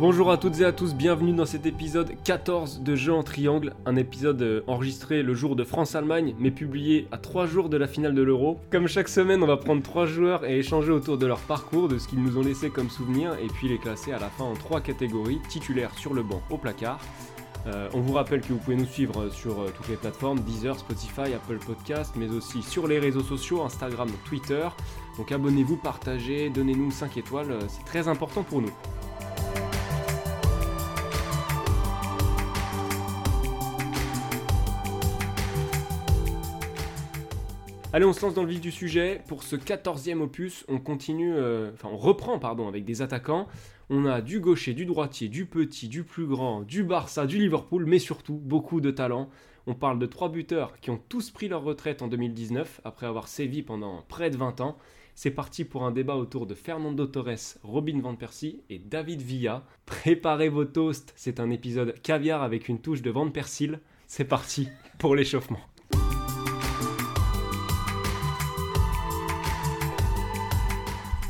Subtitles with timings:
[0.00, 3.72] Bonjour à toutes et à tous, bienvenue dans cet épisode 14 de Jeux en triangle,
[3.86, 7.86] un épisode euh, enregistré le jour de France-Allemagne, mais publié à 3 jours de la
[7.86, 8.60] finale de l'Euro.
[8.70, 11.96] Comme chaque semaine, on va prendre 3 joueurs et échanger autour de leur parcours, de
[11.96, 14.54] ce qu'ils nous ont laissé comme souvenir, et puis les classer à la fin en
[14.54, 17.00] 3 catégories, titulaires sur le banc au placard.
[17.66, 20.78] Euh, on vous rappelle que vous pouvez nous suivre sur euh, toutes les plateformes, Deezer,
[20.78, 24.68] Spotify, Apple Podcast, mais aussi sur les réseaux sociaux, Instagram, Twitter.
[25.16, 28.72] Donc abonnez-vous, partagez, donnez-nous 5 étoiles, euh, c'est très important pour nous.
[37.92, 39.22] Allez, on se lance dans le vif du sujet.
[39.28, 43.46] Pour ce 14e opus, on continue, euh, enfin on reprend pardon, avec des attaquants.
[43.88, 47.84] On a du gaucher, du droitier, du petit, du plus grand, du Barça, du Liverpool,
[47.86, 49.28] mais surtout beaucoup de talent.
[49.66, 53.28] On parle de trois buteurs qui ont tous pris leur retraite en 2019 après avoir
[53.28, 54.76] sévi pendant près de 20 ans.
[55.14, 59.64] C'est parti pour un débat autour de Fernando Torres, Robin Van Persie et David Villa.
[59.86, 63.80] Préparez vos toasts, c'est un épisode caviar avec une touche de Van Persil.
[64.06, 65.60] C'est parti pour l'échauffement.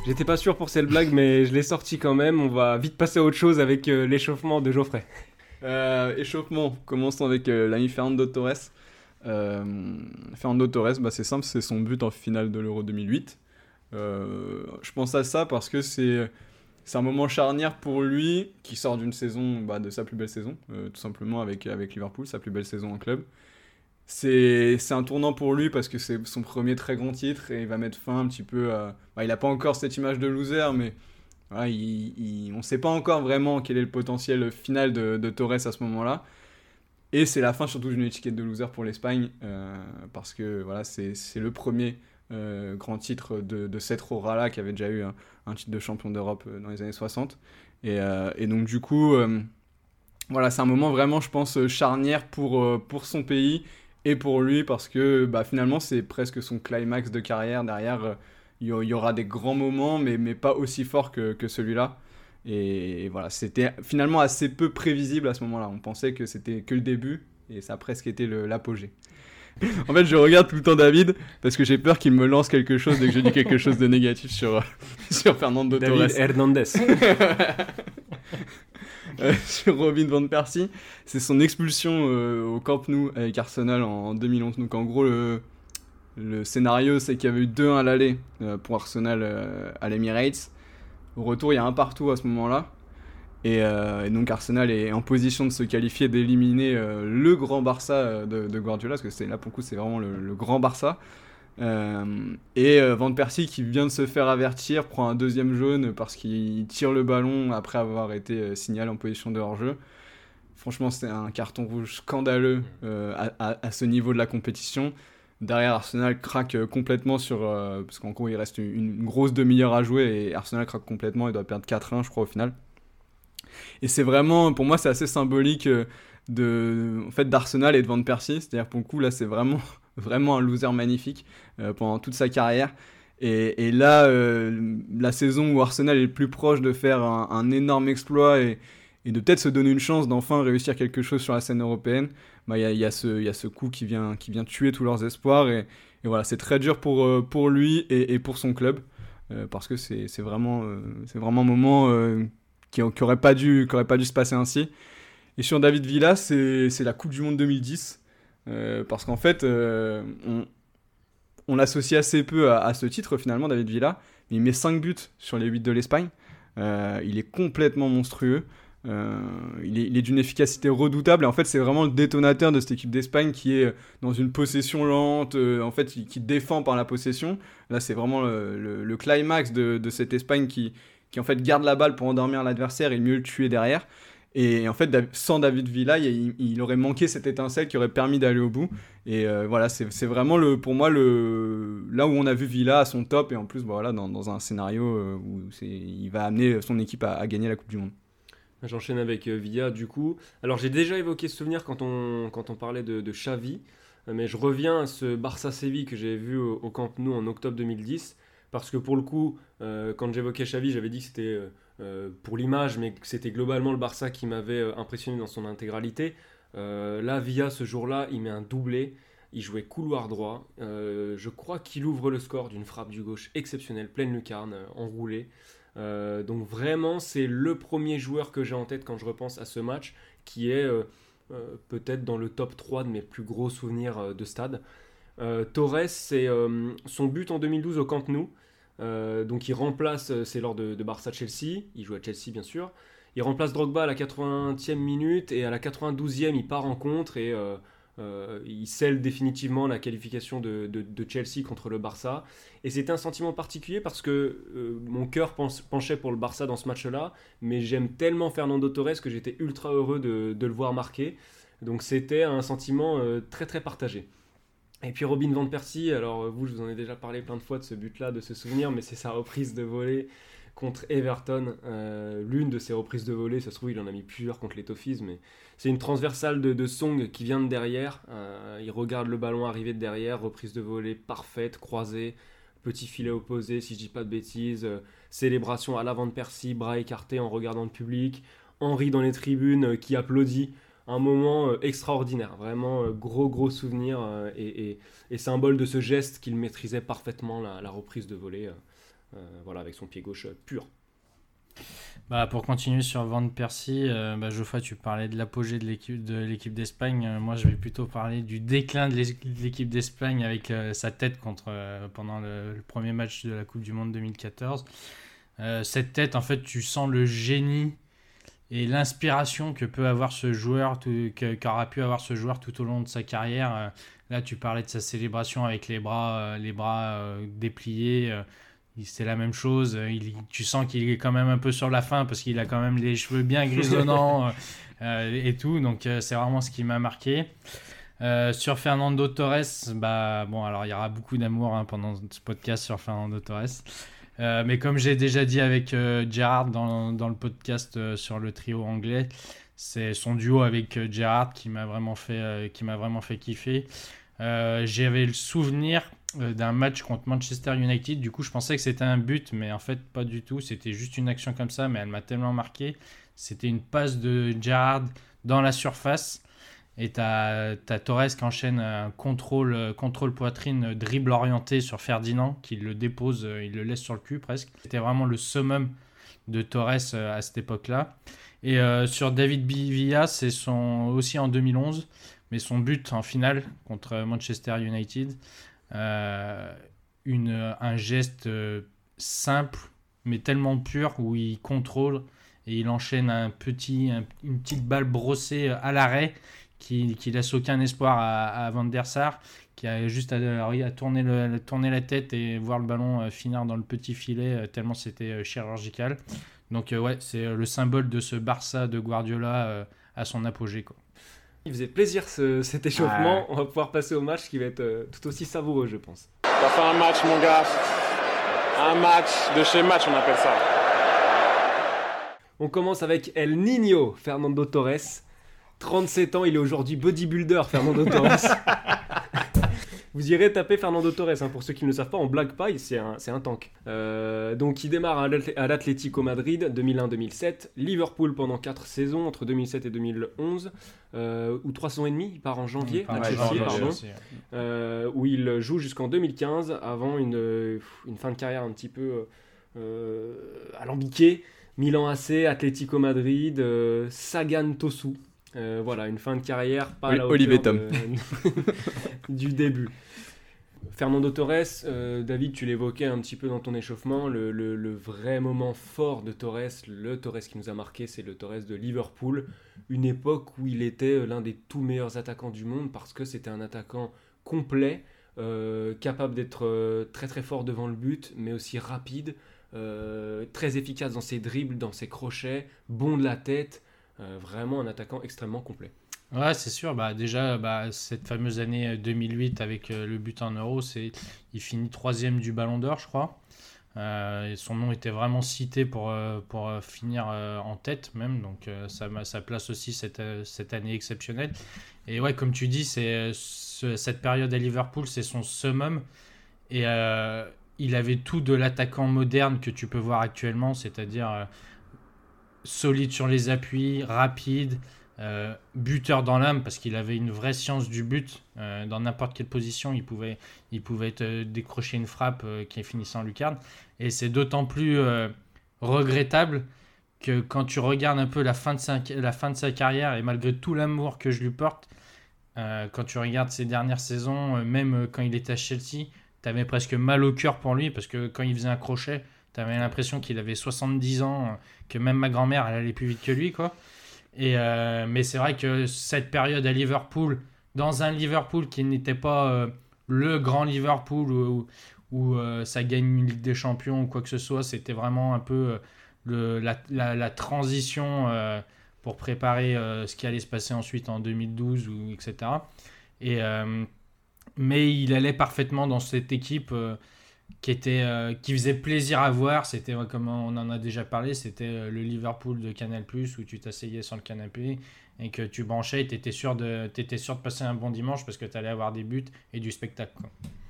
[0.06, 2.40] J'étais pas sûr pour cette blague, mais je l'ai sorti quand même.
[2.40, 5.06] On va vite passer à autre chose avec euh, l'échauffement de Geoffrey.
[5.64, 8.70] Euh, échauffement, commençons avec euh, l'ami Fernando Torres.
[9.26, 9.64] Euh,
[10.34, 13.38] Fernando Torres, bah, c'est simple, c'est son but en finale de l'Euro 2008.
[13.94, 16.28] Euh, je pense à ça parce que c'est
[16.94, 20.56] un moment charnière pour lui qui sort d'une saison, bah, de sa plus belle saison,
[20.68, 23.24] tout simplement avec, avec Liverpool, sa plus belle saison en club.
[24.06, 27.68] C'est un tournant pour lui parce que c'est son premier très grand titre et il
[27.68, 28.96] va mettre fin un petit peu à...
[29.16, 30.94] bah, il n'a pas encore cette image de loser, mais
[31.50, 35.82] on ne sait pas encore vraiment quel est le potentiel final de, Torres à ce
[35.82, 36.24] moment-là.
[37.12, 39.76] Et c'est la fin surtout d'une étiquette de loser pour l'Espagne euh,
[40.12, 41.98] parce que voilà, c'est le premier
[42.32, 46.42] euh, grand titre de, cette Aura-là qui avait déjà eu un, titre de champion d'Europe
[46.48, 47.38] euh, dans les années 60.
[47.84, 47.98] Et,
[48.46, 49.14] donc du coup,
[50.30, 53.64] voilà, c'est un moment vraiment, je pense, charnière pour, pour son pays
[54.06, 57.62] et pour lui parce que bah, finalement c'est presque son climax de carrière.
[57.62, 58.16] Derrière,
[58.60, 61.98] il y, aura des grands moments, mais, mais pas aussi forts que, que celui-là.
[62.46, 65.70] Et, voilà, c'était finalement assez peu prévisible à ce moment-là.
[65.72, 68.90] On pensait que c'était que le début et ça a presque été l'apogée.
[69.88, 72.48] en fait, je regarde tout le temps David parce que j'ai peur qu'il me lance
[72.48, 74.64] quelque chose dès que je dis quelque chose de négatif sur,
[75.10, 76.18] sur Fernando David Torres.
[76.18, 76.64] Hernandez.
[79.20, 80.68] Euh, sur Robin Van Persie,
[81.06, 84.58] c'est son expulsion euh, au Camp Nou avec Arsenal en, en 2011.
[84.58, 85.40] Donc en gros, le,
[86.16, 89.88] le scénario, c'est qu'il y avait eu 2-1 à l'aller euh, pour Arsenal euh, à
[89.88, 90.50] l'Emirates.
[91.16, 92.70] Au retour, il y a un partout à ce moment-là.
[93.44, 97.62] Et, euh, et donc Arsenal est en position de se qualifier, d'éliminer euh, le grand
[97.62, 100.34] Barça de, de Guardiola, parce que c'est là pour le coup, c'est vraiment le, le
[100.34, 100.98] grand Barça.
[101.60, 106.16] Euh, et Van Persie qui vient de se faire avertir prend un deuxième jaune parce
[106.16, 109.76] qu'il tire le ballon après avoir été signalé en position de hors-jeu.
[110.56, 114.92] Franchement, c'est un carton rouge scandaleux à, à- à ce niveau de la compétition.
[115.40, 117.42] Derrière, Arsenal craque euh, complètement sur.
[117.42, 121.28] euh, parce qu'en gros, il reste une, grosse demi-heure à jouer et Arsenal craque complètement.
[121.28, 122.52] Il doit perdre 4-1, je crois, au final.
[123.82, 125.84] Et c'est vraiment, pour moi, c'est assez symbolique euh,
[126.28, 128.40] de, en fait, d'Arsenal et de Van Persie.
[128.40, 129.60] C'est-à-dire, pour le coup, là, c'est vraiment,
[129.96, 131.24] vraiment un loser magnifique
[131.76, 132.74] pendant toute sa carrière.
[133.20, 137.88] Et, et là, la saison où Arsenal est le plus proche de faire un, énorme
[137.88, 138.58] exploit et,
[139.04, 142.08] et de peut-être se donner une chance d'enfin réussir quelque chose sur la scène européenne,
[142.48, 144.72] bah, y, a, y, a ce- y a ce coup qui vient, qui vient tuer
[144.72, 145.48] tous leurs espoirs.
[145.48, 145.66] Et,
[146.04, 148.80] voilà, c'est très dur pour, euh, pour lui et, pour son club.
[149.30, 151.88] euh, parce que c'est vraiment, euh, c'est vraiment un moment
[152.70, 154.68] qui n'aurait pas, dû- pas dû se passer ainsi.
[155.38, 158.00] Et sur David Villa, c'est la Coupe du Monde 2010.
[158.48, 160.46] euh, parce qu'en fait, on,
[161.48, 164.00] on l'associe assez peu à, à ce titre finalement, David Villa.
[164.30, 166.08] Mais il met 5 buts sur les 8 de l'Espagne.
[166.56, 168.44] Il est complètement monstrueux.
[168.86, 169.18] Euh,
[169.62, 171.24] il est, d'une efficacité redoutable.
[171.24, 174.30] Et en fait, c'est vraiment le détonateur de cette équipe d'Espagne qui est dans une
[174.30, 177.38] possession lente, euh, en fait, qui, défend par la possession.
[177.70, 180.72] Là, c'est vraiment le, climax de, cette Espagne qui,
[181.10, 183.86] qui, en fait, garde la balle pour endormir l'adversaire et mieux le tuer derrière.
[184.36, 188.40] Et en fait, sans David Villa, il, aurait manqué cette étincelle qui aurait permis d'aller
[188.40, 188.68] au bout.
[189.06, 192.80] Et euh, voilà, c'est vraiment le, pour moi le, là où on a vu Villa
[192.80, 193.30] à son top.
[193.30, 197.04] Et en plus, bah, voilà, dans, un scénario euh, où il va amener son équipe
[197.04, 197.92] à, gagner la Coupe du Monde.
[198.64, 200.16] J'enchaîne avec euh, Villa du coup.
[200.42, 203.60] Alors j'ai déjà évoqué ce souvenir quand on, quand on parlait de, de Xavi.
[204.06, 208.18] Mais je reviens à ce Barça-Séville que j'ai vu au, Camp Nou en octobre 2010.
[208.50, 211.40] Parce que pour le coup, quand j'évoquais Xavi, j'avais dit que c'était
[211.80, 216.14] euh, pour l'image, mais c'était globalement le Barça qui m'avait euh, impressionné dans son intégralité.
[216.54, 218.96] Euh, là, Villa, ce jour-là, il met un doublé.
[219.32, 220.46] Il jouait couloir droit.
[220.60, 225.28] je crois qu'il ouvre le score d'une frappe du gauche exceptionnelle, pleine lucarne, enroulée.
[225.76, 229.60] Donc vraiment, c'est le premier joueur que j'ai en tête quand je repense à ce
[229.60, 229.94] match,
[230.24, 230.68] qui est
[231.68, 234.62] peut-être dans le top 3 de mes plus gros souvenirs de stade.
[235.52, 236.28] Torres, c'est
[236.86, 238.30] son but en 2012 au Camp Nou.
[238.80, 242.72] Euh, donc il remplace, euh, c'est lors de, Barça-Chelsea, il joue à Chelsea bien sûr.
[243.16, 247.16] Il remplace Drogba à la 80e minute et à la 92e il part en contre
[247.16, 247.32] et
[247.98, 252.24] euh, il scelle définitivement la qualification de, Chelsea contre le Barça.
[252.64, 256.68] Et c'était un sentiment particulier parce que mon cœur penchait pour le Barça dans ce
[256.68, 261.16] match-là, mais j'aime tellement Fernando Torres que j'étais ultra heureux de, le voir marquer.
[261.62, 263.00] Donc c'était un sentiment
[263.30, 264.08] très très partagé.
[264.82, 267.42] Et puis Robin Van Persie, alors vous, je vous en ai déjà parlé plein de
[267.42, 270.08] fois de ce but-là, de ce souvenir, mais c'est sa reprise de volée
[270.54, 271.54] contre Everton.
[271.64, 274.38] Euh, l'une de ses reprises de volée, ça se trouve, il en a mis plusieurs
[274.38, 275.18] contre les Toffees, mais
[275.56, 278.02] c'est une transversale de, Song qui vient de derrière.
[278.08, 282.14] Euh, il regarde le ballon arriver de derrière, reprise de volée parfaite, croisée,
[282.62, 284.80] petit filet opposé, si je dis pas de bêtises, euh,
[285.10, 288.22] célébration à l'avant de Persie, bras écartés en regardant le public,
[288.60, 290.54] Henri dans les tribunes qui applaudit
[290.86, 294.06] un moment extraordinaire, vraiment gros gros souvenir
[294.36, 294.78] et,
[295.16, 298.50] symbole de ce geste qu'il maîtrisait parfaitement la, reprise de volée,
[299.44, 300.68] voilà avec son pied gauche pur.
[302.10, 307.18] Bah, pour continuer sur Van Persie, bah, Geoffroy, tu parlais de l'apogée de l'équipe d'Espagne.
[307.18, 311.44] moi, je vais plutôt parler du déclin de l'équipe d'Espagne avec sa tête contre
[311.94, 314.64] pendant le, premier match de la Coupe du Monde 2014.
[315.62, 317.72] cette tête, en fait, tu sens le génie
[318.50, 320.78] et l'inspiration que peut avoir ce joueur,
[321.40, 323.54] qu'aura pu avoir ce joueur tout au long de sa carrière.
[323.54, 323.68] Euh,
[324.10, 328.16] là, tu parlais de sa célébration avec les bras, euh, les bras euh, dépliés.
[328.82, 329.78] C'est la même chose.
[329.88, 332.46] Il, tu sens qu'il est quand même un peu sur la fin parce qu'il a
[332.46, 334.32] quand même les cheveux bien grisonnants
[334.80, 335.60] et tout.
[335.60, 337.26] Donc, c'est vraiment ce qui m'a marqué.
[338.32, 342.64] sur Fernando Torres, bah bon, alors il y aura beaucoup d'amour hein, pendant ce podcast
[342.64, 343.62] sur Fernando Torres.
[344.20, 348.18] Euh, mais comme j'ai déjà dit avec euh, Gerard dans, dans, le podcast euh, sur
[348.20, 349.08] le trio anglais,
[349.56, 353.66] c'est son duo avec Gerard qui m'a vraiment fait qui m'a vraiment fait kiffer.
[354.18, 358.00] J'avais le souvenir d'un match contre Manchester United.
[358.00, 360.40] Du coup, je pensais que c'était un but, mais en fait, pas du tout.
[360.40, 362.76] C'était juste une action comme ça, mais elle m'a tellement marqué.
[363.16, 364.84] C'était une passe de Gerard
[365.24, 366.22] dans la surface.
[366.76, 371.80] Et tu as, Torres qui enchaîne un contrôle, euh, contrôle poitrine, euh, dribble orienté sur
[371.80, 374.48] Ferdinand, qui le dépose, euh, il le laisse sur le cul presque.
[374.60, 375.70] C'était vraiment le summum
[376.26, 377.96] de Torres à cette époque-là.
[378.42, 381.88] Et sur David Villa, c'est son, aussi en 2011,
[382.34, 385.16] mais son but en finale contre Manchester United,
[385.70, 388.28] une, un geste
[388.98, 389.60] simple,
[390.04, 392.02] mais tellement pur, où il contrôle
[392.48, 393.92] et il enchaîne un petit,
[394.24, 396.12] une petite balle brossée à l'arrêt
[396.58, 399.20] qui, qui laisse aucun espoir à, Van der Sar,
[399.54, 403.10] qui a juste à, à tourner, le, tourner, la tête et voir le ballon euh,
[403.10, 405.98] finir dans le petit filet, euh, tellement c'était euh, chirurgical.
[406.50, 409.66] Donc ouais, c'est le symbole de ce Barça de Guardiola
[409.96, 410.62] à son apogée.
[410.62, 410.76] Quoi.
[411.46, 413.26] Il faisait plaisir cet échauffement.
[413.28, 416.08] On va pouvoir passer au match qui va être tout aussi savoureux, je pense.
[416.22, 417.44] Ça fait un match, mon gars.
[418.58, 420.32] Un match de chez match, on appelle ça.
[422.40, 425.02] On commence avec El Niño, Fernando Torres.
[425.58, 428.08] 37 ans, il est aujourd'hui bodybuilder, Fernando Torres.
[429.94, 432.36] Vous irez taper Fernando Torres, hein, pour ceux qui ne le savent pas, en black
[432.36, 433.52] pie, c'est un, un, tank.
[433.68, 439.70] Euh, donc il démarre à l'Atlético Madrid 2001-2007, Liverpool pendant 4 saisons, entre 2007 et
[439.70, 440.50] 2011,
[440.94, 443.86] euh, ou 3 saisons et demie, il part en janvier, à Chelsea,
[444.32, 449.06] euh, où il joue jusqu'en 2015, avant une, une, fin de carrière un petit peu
[450.58, 451.22] alambiquée.
[451.56, 453.40] Milan AC, Atlético Madrid,
[453.90, 454.94] Sagan Tosu,
[455.36, 457.60] euh, voilà, une fin de carrière pas à la Tom.
[459.08, 459.68] du début.
[460.70, 465.54] Fernando Torres, euh, David, tu l'évoquais un petit peu dans ton échauffement, le, vrai moment
[465.54, 469.26] fort de Torres, le Torres qui nous a marqué, c'est le Torres de Liverpool,
[469.68, 473.04] une époque où il était euh, l'un des tout meilleurs attaquants du monde parce que
[473.04, 473.92] c'était un attaquant
[474.24, 474.84] complet,
[475.80, 479.14] capable d'être très très fort devant le but, mais aussi rapide,
[479.52, 483.62] très efficace dans ses dribbles, dans ses crochets, bon de la tête,
[483.98, 485.70] vraiment un attaquant extrêmement complet.
[486.12, 486.74] Ouais, c'est sûr.
[486.74, 490.92] Bah, déjà, bah, cette fameuse année 2008 avec le but en euro, c'est
[491.32, 493.18] il finit troisième du Ballon d'Or, je crois.
[493.76, 495.92] et son nom était vraiment cité pour,
[496.28, 501.32] pour finir en tête même, donc ça, ça place aussi cette, cette année exceptionnelle.
[501.88, 505.82] Et ouais, comme tu dis, c'est cette période à Liverpool, c'est son summum.
[506.50, 506.64] Et
[507.58, 511.24] il avait tout de l'attaquant moderne que tu peux voir actuellement, c'est-à-dire euh,
[512.44, 514.58] solide sur les appuis, rapide,
[515.00, 518.22] euh, buteur dans l'âme, parce qu'il avait une vraie science du but.
[518.38, 520.18] Euh, dans n'importe quelle position, il pouvait,
[520.52, 523.36] il pouvait décrocher une frappe qui finissait en lucarne.
[523.80, 524.78] Et c'est d'autant plus
[525.60, 526.44] regrettable
[527.00, 529.94] que quand tu regardes un peu la fin de sa, la fin de sa carrière,
[529.94, 531.68] et malgré tout l'amour que je lui porte,
[532.36, 535.86] quand tu regardes ses dernières saisons, même quand il était à Chelsea,
[536.24, 539.04] t'avais presque mal au cœur pour lui parce que quand il faisait un crochet,
[539.34, 543.12] t'avais l'impression qu'il avait 70 ans, que même ma grand-mère, elle allait plus vite que
[543.12, 543.54] lui, quoi.
[544.16, 547.20] Et, euh, mais c'est vrai que cette période à Liverpool,
[547.54, 549.48] dans un Liverpool qui n'était pas euh,
[549.88, 551.46] le grand Liverpool où,
[551.90, 555.14] où euh, ça gagne une Ligue des Champions ou quoi que ce soit, c'était vraiment
[555.14, 555.58] un peu
[556.04, 558.08] le, la, la, transition
[558.82, 559.54] pour préparer
[559.86, 562.30] ce qui allait se passer ensuite en 2012, ou, etc.
[563.00, 563.20] Et
[564.36, 566.52] mais il allait parfaitement dans cette équipe
[567.44, 569.44] qui était euh, qui faisait plaisir à voir.
[569.44, 573.38] C'était comme on en a déjà parlé, c'était euh, le Liverpool de Canal+ où tu
[573.38, 574.58] t'asseyais sur le canapé
[574.98, 578.06] et que tu branchais et t'étais sûr de étais sûr de passer un bon dimanche
[578.06, 579.92] parce que tu allais avoir des buts et du spectacle.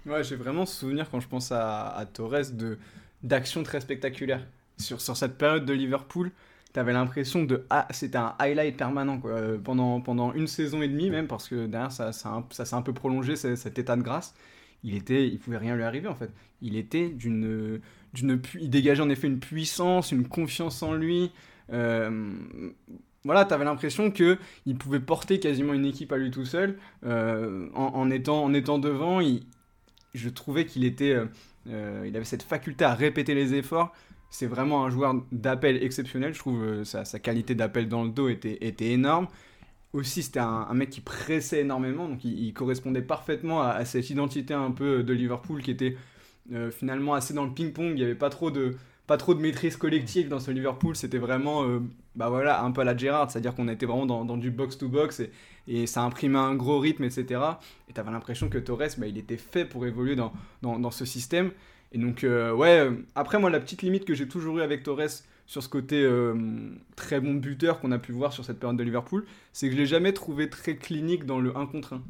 [0.07, 2.79] Ouais, j'ai vraiment ce souvenir quand je pense à, à Torres de
[3.25, 4.47] d'actions très spectaculaires
[4.79, 6.31] sur sur cette période de Liverpool
[6.73, 11.11] t'avais l'impression de ah, c'était un highlight permanent euh, pendant, pendant une saison et demie
[11.11, 14.33] même parce que derrière ça, ça, ça s'est un peu prolongé cet état de grâce
[14.85, 16.31] il était il pouvait rien lui arriver en fait
[16.63, 17.81] il était d'une
[18.13, 21.33] d'une il dégageait en effet une puissance une confiance en lui
[21.73, 22.33] euh,
[23.25, 26.77] voilà, t'avais l'impression que il pouvait porter quasiment une équipe à lui tout seul
[27.07, 29.21] euh, en, étant en étant devant.
[29.21, 29.45] Il,
[30.13, 31.17] je trouvais qu'il était,
[31.69, 33.93] euh, il avait cette faculté à répéter les efforts
[34.31, 36.35] c'est vraiment un joueur d'appel exceptionnel.
[36.35, 39.29] Je trouve sa, sa, qualité d'appel dans le dos était, était énorme.
[39.95, 44.73] Aussi, c'était un, mec qui pressait énormément, donc il, correspondait parfaitement à, cette identité un
[44.73, 45.97] peu de Liverpool qui était
[46.53, 47.91] euh, finalement assez dans le ping-pong.
[47.91, 50.97] Il n'y avait pas trop de pas trop de maîtrise collective dans ce Liverpool.
[50.97, 51.81] C'était vraiment, euh,
[52.17, 55.23] bah voilà, un peu à la Gerrard, c'est-à-dire qu'on était vraiment dans, du box-to-box
[55.69, 57.41] et, ça imprimait un gros rythme, etc.
[57.89, 60.33] Et tu avais l'impression que Torres, bah, il était fait pour évoluer dans,
[60.63, 61.53] dans, ce système.
[61.93, 64.83] Et donc, euh, ouais, euh, après, moi, la petite limite que j'ai toujours eu avec
[64.83, 66.35] Torres sur ce côté euh,
[66.97, 69.79] très bon buteur qu'on a pu voir sur cette période de Liverpool, c'est que je
[69.79, 72.03] l'ai jamais trouvé très clinique dans le 1 contre 1.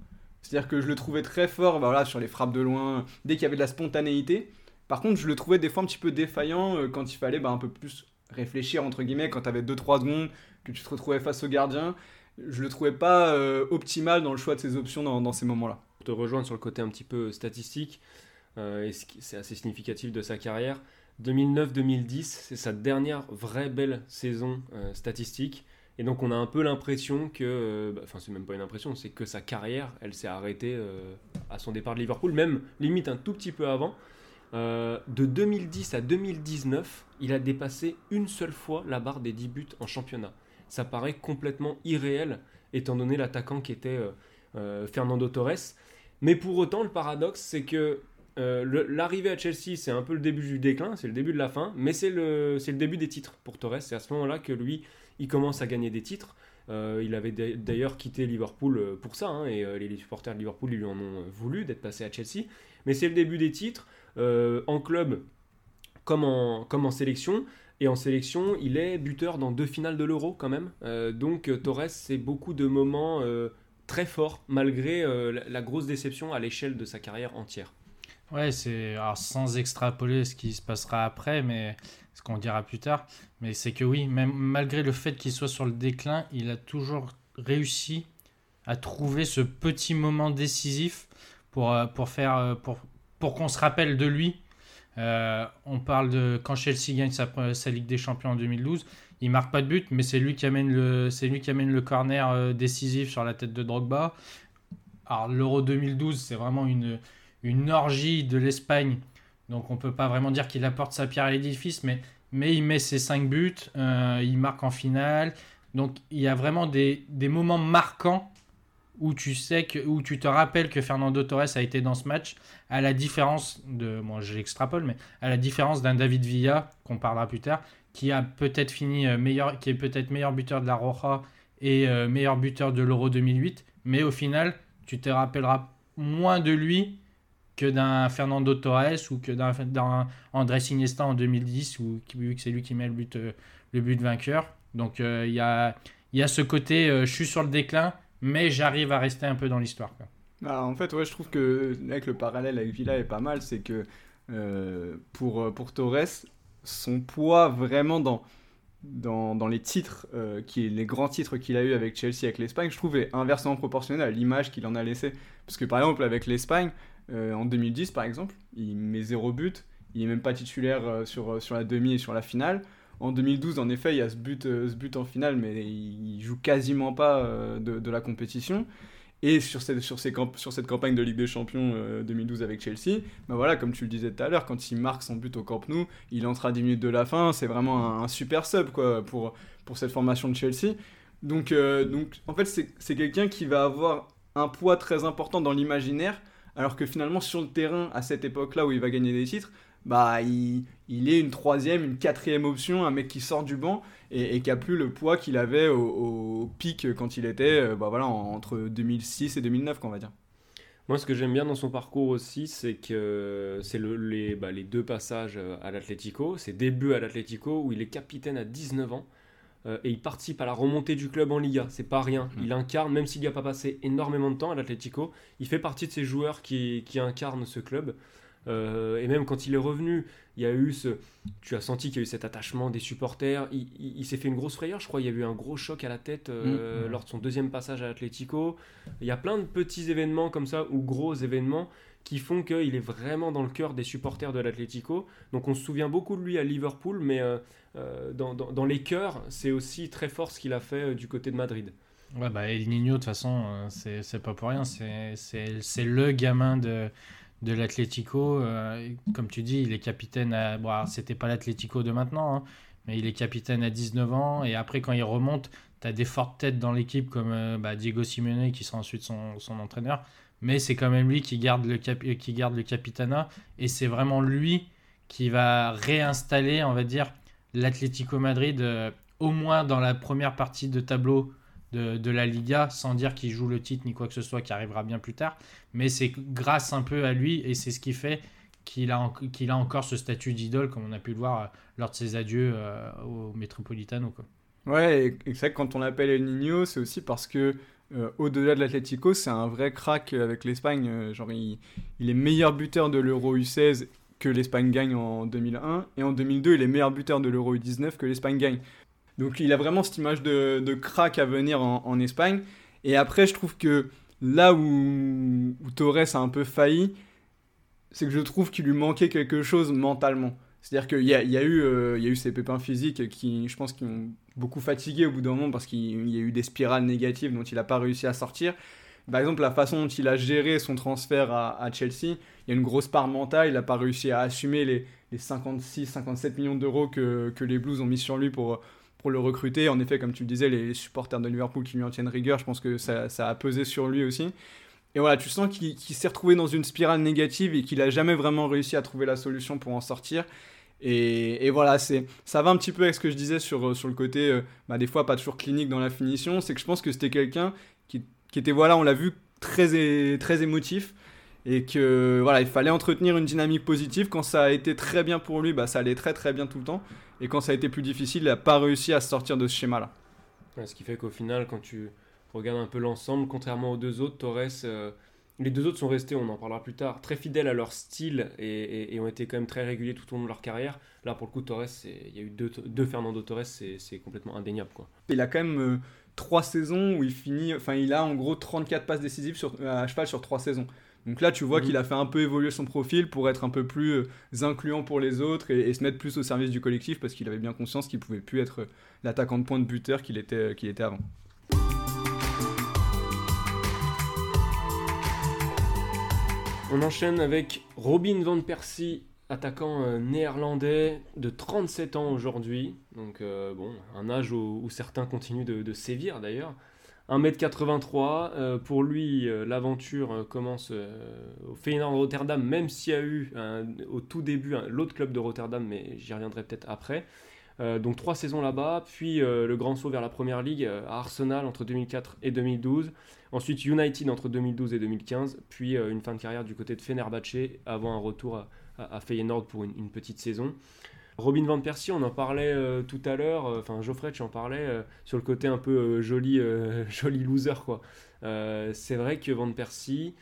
[0.43, 3.35] C'est-à-dire que je le trouvais très fort bah, voilà, sur les frappes de loin, dès
[3.35, 4.53] qu'il y avait de la spontanéité.
[4.89, 7.51] Par contre, je le trouvais des fois un petit peu défaillant quand il fallait bah,
[7.51, 10.31] un peu plus réfléchir, entre guillemets, quand tu avais 2-3 secondes,
[10.65, 11.95] que tu te retrouvais face au gardien.
[12.39, 13.35] Je le trouvais pas
[13.71, 15.81] optimal dans le choix de ses options dans, ces moments-là.
[15.97, 18.01] Pour te rejoindre sur le côté un petit peu statistique,
[18.59, 20.81] euh, c'est assez significatif de sa carrière?
[21.23, 25.65] 2009-2010, c'est sa dernière vraie belle saison euh, statistique.
[25.99, 28.61] Et donc on a un peu l'impression que, euh, bah, enfin c'est même pas une
[28.61, 30.77] impression, c'est que sa carrière, elle s'est arrêtée
[31.51, 33.95] à son départ de Liverpool, même limite un tout petit peu avant.
[34.53, 39.69] de 2010 à 2019, il a dépassé une seule fois la barre des 10 buts
[39.79, 40.33] en championnat.
[40.69, 42.41] Ça paraît complètement irréel,
[42.73, 44.01] étant donné l'attaquant qui était
[44.93, 45.75] Fernando Torres.
[46.21, 48.01] Mais pour autant, le paradoxe, c'est que
[48.37, 51.39] euh, l'arrivée à Chelsea, c'est un peu le début du déclin, c'est le début de
[51.39, 53.81] la fin, mais c'est le, début des titres pour Torres.
[53.81, 54.83] C'est à ce moment-là que lui,
[55.19, 56.35] il commence à gagner des titres.
[56.71, 60.71] Euh, il avait d'ailleurs quitté Liverpool euh, pour ça, hein, et les supporters de Liverpool
[60.71, 62.47] lui en ont voulu d'être passé à Chelsea.
[62.87, 63.87] Mais c'est le début des titres,
[64.17, 65.23] en club
[66.05, 67.45] comme en sélection.
[67.81, 70.71] Et en sélection, il est buteur dans deux finales de l'Euro quand même.
[71.13, 73.23] donc Torres, c'est beaucoup de moments
[73.87, 75.03] très forts, malgré
[75.49, 77.73] la grosse déception à l'échelle de sa carrière entière.
[78.31, 81.77] Ouais, c'est sans extrapoler ce qui se passera après, mais
[82.15, 83.07] ce qu'on dira plus tard.
[83.41, 86.57] Mais c'est que oui, même malgré le fait qu'il soit sur le déclin, il a
[86.57, 88.07] toujours réussi
[88.67, 91.07] à trouver ce petit moment décisif
[91.51, 92.79] pour, euh, pour faire euh, pour,
[93.19, 94.37] pour qu'on se rappelle de lui.
[94.97, 98.87] Euh, on parle de quand Chelsea gagne sa, sa, Ligue des Champions en 2012,
[99.21, 101.73] il marque pas de but, mais c'est lui qui amène le c'est lui qui amène
[101.73, 104.15] le corner décisif sur la tête de Drogba.
[105.07, 107.01] Alors l'Euro 2012, c'est vraiment une
[107.45, 108.99] une orgie de l'Espagne.
[109.49, 112.01] Donc on peut pas vraiment dire qu'il apporte sa pierre à l'édifice, mais,
[112.33, 115.35] mais il met ses 5 buts, euh, il marque en finale.
[115.75, 118.33] Donc il y a vraiment des, moments marquants
[119.01, 122.09] où tu sais que où tu te rappelles que Fernando Torres a été dans ce
[122.09, 122.37] match,
[122.71, 127.27] à la différence de, moi j'extrapole, mais à la différence d'un David Villa qu'on parlera
[127.27, 127.61] plus tard,
[127.93, 131.23] qui a peut-être fini meilleur, qui est peut-être meilleur buteur de la Roja
[131.61, 134.55] et meilleur buteur de l'Euro 2008, mais au final,
[134.87, 137.01] tu te rappelleras moins de lui
[137.57, 142.51] que d'un Fernando Torres ou que d'un André Iniesta en 2010, ou, vu que c'est
[142.51, 143.17] lui qui met le but,
[143.73, 144.47] le but vainqueur.
[144.75, 145.77] Donc il y, a,
[146.13, 149.49] y a ce côté, je suis sur le déclin, mais j'arrive à rester un peu
[149.49, 149.91] dans l'histoire.
[150.43, 153.41] Bah, en fait, ouais, je trouve que avec le parallèle avec Villa est pas mal,
[153.41, 153.85] c'est que
[154.31, 156.27] euh, pour, pour Torres,
[156.63, 158.23] son poids vraiment dans,
[158.83, 162.39] dans, dans les titres, euh, qui, les grands titres qu'il a eu avec Chelsea, avec
[162.39, 165.13] l'Espagne, je trouve est inversement proportionnel à l'image qu'il en a laissé.
[165.47, 166.71] Parce que par exemple, avec l'Espagne, euh,
[167.13, 171.55] en 2010 par exemple, il met zéro but, il est même pas titulaire sur, sur
[171.55, 172.63] la demi et sur la finale.
[173.01, 176.21] En 2012, en effet, il y a ce but, ce but en finale, mais il
[176.23, 177.23] joue quasiment pas
[177.61, 178.67] de, la compétition.
[179.27, 183.37] Et sur cette, sur, cette campagne de Ligue des Champions 2012 euh, avec Chelsea, bah
[183.37, 185.67] voilà, comme tu le disais tout à l'heure, quand il marque son but au Camp
[185.67, 189.03] Nou, il entre à 10 minutes de la fin, c'est vraiment un, super sub quoi,
[189.03, 189.33] pour,
[189.65, 190.75] pour cette formation de Chelsea.
[191.23, 195.53] Donc, euh, donc en fait, c'est quelqu'un qui va avoir un poids très important dans
[195.53, 196.21] l'imaginaire,
[196.57, 199.51] alors que finalement, sur le terrain, à cette époque-là où il va gagner des titres,
[199.85, 203.83] bah, il, il, est une troisième, une quatrième option, un mec qui sort du banc
[204.11, 207.89] et, qui a plus le poids qu'il avait au, pic quand il était euh, bah,
[207.89, 210.13] voilà, entre 2006 et 2009, qu'on va dire.
[210.89, 214.53] Moi, ce que j'aime bien dans son parcours aussi, c'est que c'est le, les, bah,
[214.53, 218.93] les, deux passages à l'Atlético, ses débuts à l'Atlético, où il est capitaine à 19
[218.93, 219.07] ans,
[219.67, 221.67] euh, et il participe à la remontée du club en Liga.
[221.69, 222.25] C'est pas rien.
[222.37, 222.45] Mm.
[222.45, 225.59] Il incarne, même s'il n'y a pas passé énormément de temps à l'Atlético, il fait
[225.59, 227.95] partie de ces joueurs qui, qui incarnent ce club.
[228.47, 230.07] Euh, et même quand il est revenu,
[230.37, 230.97] il y a eu ce.
[231.41, 233.49] Tu as senti qu'il y a eu cet attachement des supporters.
[233.53, 235.01] Il, s'est fait une grosse frayeur, je crois.
[235.01, 236.91] Il y a eu un gros choc à la tête euh, mm.
[236.91, 238.57] lors de son deuxième passage à l'Atlético.
[239.01, 241.71] Il y a plein de petits événements comme ça, ou gros événements,
[242.05, 245.07] qui font qu'il est vraiment dans le cœur des supporters de l'Atlético.
[245.33, 249.25] Donc on se souvient beaucoup de lui à Liverpool, mais euh, dans, dans, les cœurs,
[249.31, 251.73] c'est aussi très fort ce qu'il a fait du côté de Madrid.
[252.17, 254.65] Ouais, bah El Nino, de toute façon, c'est pas pour rien.
[254.65, 258.41] C'est le gamin de l'Atlético.
[258.41, 260.59] Euh, comme tu dis, il est capitaine à.
[260.59, 262.45] Bon, c'était pas l'Atlético de maintenant, hein,
[262.87, 264.45] mais il est capitaine à 19 ans.
[264.45, 267.75] Et après, quand il remonte, tu as des fortes têtes dans l'équipe comme euh, bah,
[267.77, 270.05] Diego Simeone qui sera ensuite son entraîneur.
[270.45, 273.31] Mais c'est quand même lui qui garde le, cap qui garde le capitana.
[273.59, 274.69] Et c'est vraiment lui
[275.09, 277.13] qui va réinstaller, on va dire,
[277.55, 281.33] l'Atlético Madrid, euh, au moins dans la première partie de tableau
[281.73, 284.53] de, la Liga, sans dire qu'il joue le titre ni quoi que ce soit qui
[284.53, 285.37] arrivera bien plus tard.
[285.73, 288.21] Mais c'est grâce un peu à lui et c'est ce qui fait
[288.65, 291.47] qu'il a, qu'il a encore ce statut d'idole, comme on a pu le voir euh,
[291.79, 294.11] lors de ses adieux euh, au Metropolitano.
[294.11, 294.25] Quoi.
[294.67, 297.57] Ouais, que quand on l'appelle El Niño, c'est aussi parce que
[297.95, 301.13] euh, au-delà de l'Atlético, c'est un vrai crack avec l'Espagne.
[301.13, 301.59] genre, il,
[302.01, 303.87] il, est meilleur buteur de l'Euro U16
[304.19, 307.97] que l'Espagne gagne en 2001, et en 2002, il est meilleur buteur de l'Euro U19
[307.97, 308.61] que l'Espagne gagne.
[309.19, 312.43] Donc il a vraiment cette image de, de crack à venir en, Espagne.
[312.83, 316.95] Et après, je trouve que là où, Torres a un peu failli,
[317.91, 320.37] c'est que je trouve qu'il lui manquait quelque chose mentalement.
[320.63, 323.85] C'est-à-dire qu'il y a, eu, euh, a eu ces pépins physiques qui, je pense, qui
[323.85, 327.33] ont beaucoup fatigué au bout d'un moment parce qu'il y a eu des spirales négatives
[327.33, 328.55] dont il n'a pas réussi à sortir.
[329.11, 332.17] Par exemple, la façon dont il a géré son transfert à, Chelsea, il
[332.49, 333.49] y a une grosse part mentale.
[333.49, 337.81] Il n'a pas réussi à assumer les, les 56-57 millions d'euros que, que les Blues
[337.83, 338.63] ont mis sur lui pour,
[339.05, 339.69] pour le recruter.
[339.69, 342.39] En effet, comme tu le disais, les supporters de Liverpool qui lui en tiennent rigueur,
[342.39, 344.33] je pense que ça, a pesé sur lui aussi.
[344.95, 348.15] Et voilà, tu sens qu'il s'est retrouvé dans une spirale négative et qu'il a jamais
[348.15, 350.25] vraiment réussi à trouver la solution pour en sortir.
[350.81, 353.89] Et, voilà, c'est ça va un petit peu avec ce que je disais sur, sur
[353.89, 356.41] le côté, euh, bah, des fois pas toujours clinique dans la finition.
[356.41, 357.55] C'est que je pense que c'était quelqu'un
[357.89, 360.95] qui, qui, était, voilà, on l'a vu, très, très émotif
[361.47, 364.09] et que voilà, il fallait entretenir une dynamique positive.
[364.09, 366.59] Quand ça a été très bien pour lui, bah, ça allait très très bien tout
[366.59, 366.83] le temps.
[367.21, 369.57] Et quand ça a été plus difficile, il n'a pas réussi à sortir de ce
[369.57, 369.93] schéma-là.
[370.65, 371.91] ce qui fait qu'au final, quand tu
[372.33, 374.91] regardes un peu l'ensemble, contrairement aux deux autres, Torres, euh,
[375.39, 378.31] les deux autres sont restés, on en parlera plus tard, très fidèles à leur style
[378.39, 380.79] et, ont été quand même très réguliers tout au long de leur carrière.
[381.05, 384.37] Là, pour le coup, Torres, il y a eu deux, deux Fernando Torres, c'est complètement
[384.37, 384.71] indéniable.
[384.73, 384.89] Quoi.
[385.09, 385.79] Il a quand même euh,
[386.15, 389.87] trois saisons où il finit, enfin, il a en gros 34 passes décisives sur, à
[389.87, 390.67] cheval sur trois saisons.
[391.07, 391.67] Donc là, tu vois mhm.
[391.67, 394.83] qu'il a fait un peu évoluer son profil pour être un peu plus euh, incluant
[394.83, 397.53] pour les autres et, se mettre plus au service du collectif parce qu'il avait bien
[397.53, 398.69] conscience qu'il pouvait plus être
[399.03, 401.01] l'attaquant de point de buteur qu'il était, euh, qu'il était avant.
[406.75, 412.75] On enchaîne avec Robin van Persie, attaquant euh, néerlandais de 37 ans aujourd'hui.
[412.97, 416.55] Donc bon, un âge où, certains continuent de sévir d'ailleurs.
[417.09, 420.73] 1m83, euh, pour lui, euh, l'aventure euh, commence
[421.47, 423.33] au Feyenoord Rotterdam, même s'il y a eu
[423.91, 427.07] au tout début l'autre club de Rotterdam, mais j'y reviendrai peut-être après.
[427.61, 430.85] Euh, donc trois saisons là-bas, puis euh, le grand saut vers la première ligue euh,
[430.89, 432.93] à Arsenal entre 2004 et 2012.
[433.31, 437.37] Ensuite United entre 2012 et 2015, puis une fin de carrière du côté de Fenerbahce
[437.67, 438.47] avant un retour
[438.79, 440.55] à, Feyenoord pour une, petite saison.
[441.19, 445.17] Robin Van Persie, on en parlait tout à l'heure, enfin Geoffrey, tu en parlais, sur
[445.17, 446.41] le côté un peu joli,
[446.89, 447.81] joli loser quoi.
[448.23, 450.15] C'est vrai que Van Persie,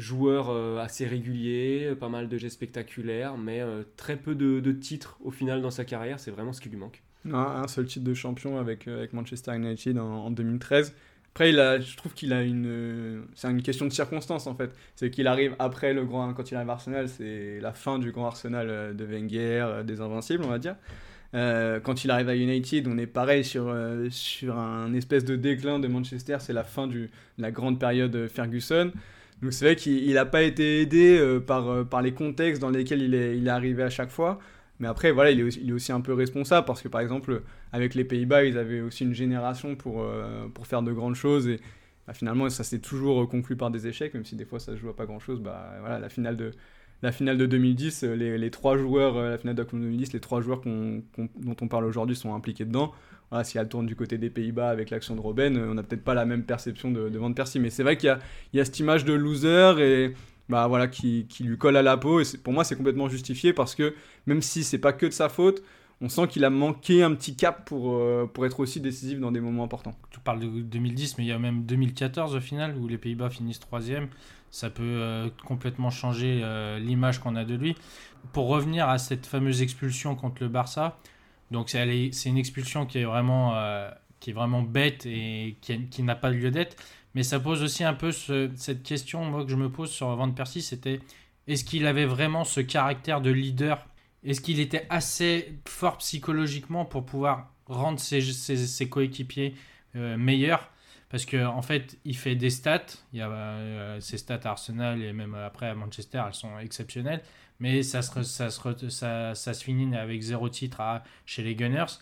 [0.00, 3.62] joueur assez régulier, pas mal de gestes spectaculaires, mais
[3.96, 7.02] très peu de, titres au final dans sa carrière, c'est vraiment ce qui lui manque.
[7.32, 10.94] un seul titre de champion avec, Manchester United en 2013.
[11.32, 13.22] Après, je trouve qu'il a une.
[13.34, 14.74] C'est une question de circonstance en fait.
[14.96, 16.34] C'est qu'il arrive après le grand.
[16.34, 19.82] Quand il arrive à Arsenal, c'est la fin du grand Arsenal euh, de Wenger, euh,
[19.84, 20.74] des Invincibles, on va dire.
[21.34, 23.72] Euh, quand il arrive à United, on est pareil sur,
[24.10, 26.38] sur un espèce de déclin de Manchester.
[26.40, 27.08] C'est la fin de
[27.38, 28.90] la grande période Ferguson.
[29.42, 33.14] Donc c'est vrai qu'il n'a pas été aidé par, par les contextes dans lesquels il
[33.14, 34.38] est, il est arrivé à chaque fois.
[34.80, 37.02] Mais après, voilà, il est, aussi, il est aussi un peu responsable parce que, par
[37.02, 41.16] exemple, avec les Pays-Bas, ils avaient aussi une génération pour, euh, pour faire de grandes
[41.16, 41.46] choses.
[41.48, 41.60] Et
[42.06, 44.78] bah, finalement, ça s'est toujours conclu par des échecs, même si des fois ça se
[44.78, 45.40] joue à pas grand-chose.
[45.40, 46.52] Bah, voilà, la finale de,
[47.02, 50.40] la finale de 2010, les, les trois joueurs, euh, la finale de 2010, les trois
[50.40, 52.92] joueurs dont on parle aujourd'hui sont impliqués dedans.
[53.30, 56.04] Voilà, si elle tourne du côté des Pays-Bas avec l'action de Robben, on n'a peut-être
[56.04, 57.60] pas la même perception de, de Van Persie.
[57.60, 58.14] Mais c'est vrai qu'il
[58.52, 60.14] y a, cette image de loser et
[60.48, 62.20] bah qui, lui colle à la peau.
[62.20, 63.94] Et pour moi, c'est complètement justifié parce que
[64.26, 65.62] même si c'est pas que de sa faute,
[66.00, 69.30] on sent qu'il a manqué un petit cap pour, euh, pour être aussi décisif dans
[69.30, 69.94] des moments importants.
[70.10, 73.30] Tu parles de 2010, mais il y a même 2014 au final, où les Pays-Bas
[73.30, 74.08] finissent troisième.
[74.50, 77.76] Ça peut euh, complètement changer euh, l'image qu'on a de lui.
[78.32, 80.98] Pour revenir à cette fameuse expulsion contre le Barça,
[81.50, 83.54] donc c'est une expulsion qui est vraiment,
[84.20, 86.76] qui est vraiment bête et qui, n'a pas lieu d'être.
[87.14, 90.30] Mais ça pose aussi un peu cette question, moi, que je me pose sur Van
[90.30, 91.00] Persie, c'était
[91.50, 93.84] est-ce qu'il avait vraiment ce caractère de leader?
[94.24, 99.54] Est-ce qu'il était assez fort psychologiquement pour pouvoir rendre ses, coéquipiers
[99.96, 100.70] euh, meilleurs?
[101.10, 102.86] Parce qu'en en fait, il fait des stats.
[103.12, 106.58] Il y a euh, ses stats à Arsenal et même après à Manchester, elles sont
[106.58, 107.22] exceptionnelles.
[107.58, 110.80] Mais ça se, ça se, ça, ça se finit avec zéro titre
[111.26, 111.98] chez les Gunners.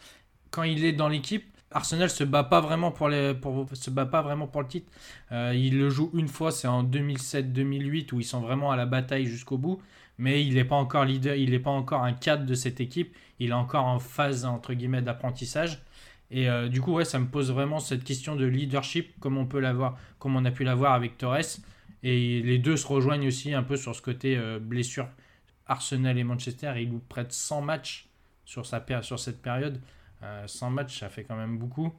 [0.50, 4.06] Quand il est dans l'équipe, Arsenal se bat pas vraiment pour les, pour, se bat
[4.06, 4.90] pas vraiment pour le titre.
[5.32, 8.86] Euh, il le joue une fois, c'est en 2007-2008 où ils sont vraiment à la
[8.86, 9.80] bataille jusqu'au bout.
[10.18, 13.14] Mais il n'est pas encore leader, il n'est pas encore un cadre de cette équipe.
[13.38, 15.80] Il est encore en phase entre guillemets d'apprentissage.
[16.30, 19.46] Et euh, du coup, ouais, ça me pose vraiment cette question de leadership, comme on
[19.46, 21.58] peut l'avoir, comme on a pu l'avoir avec Torres.
[22.02, 25.08] Et les deux se rejoignent aussi un peu sur ce côté euh, blessure.
[25.68, 28.08] Arsenal et Manchester, ils nous prêtent 100 matchs
[28.44, 28.84] sur, sa,
[29.18, 29.80] cette période.
[30.46, 31.92] 100 euh, matchs, ça fait quand même beaucoup.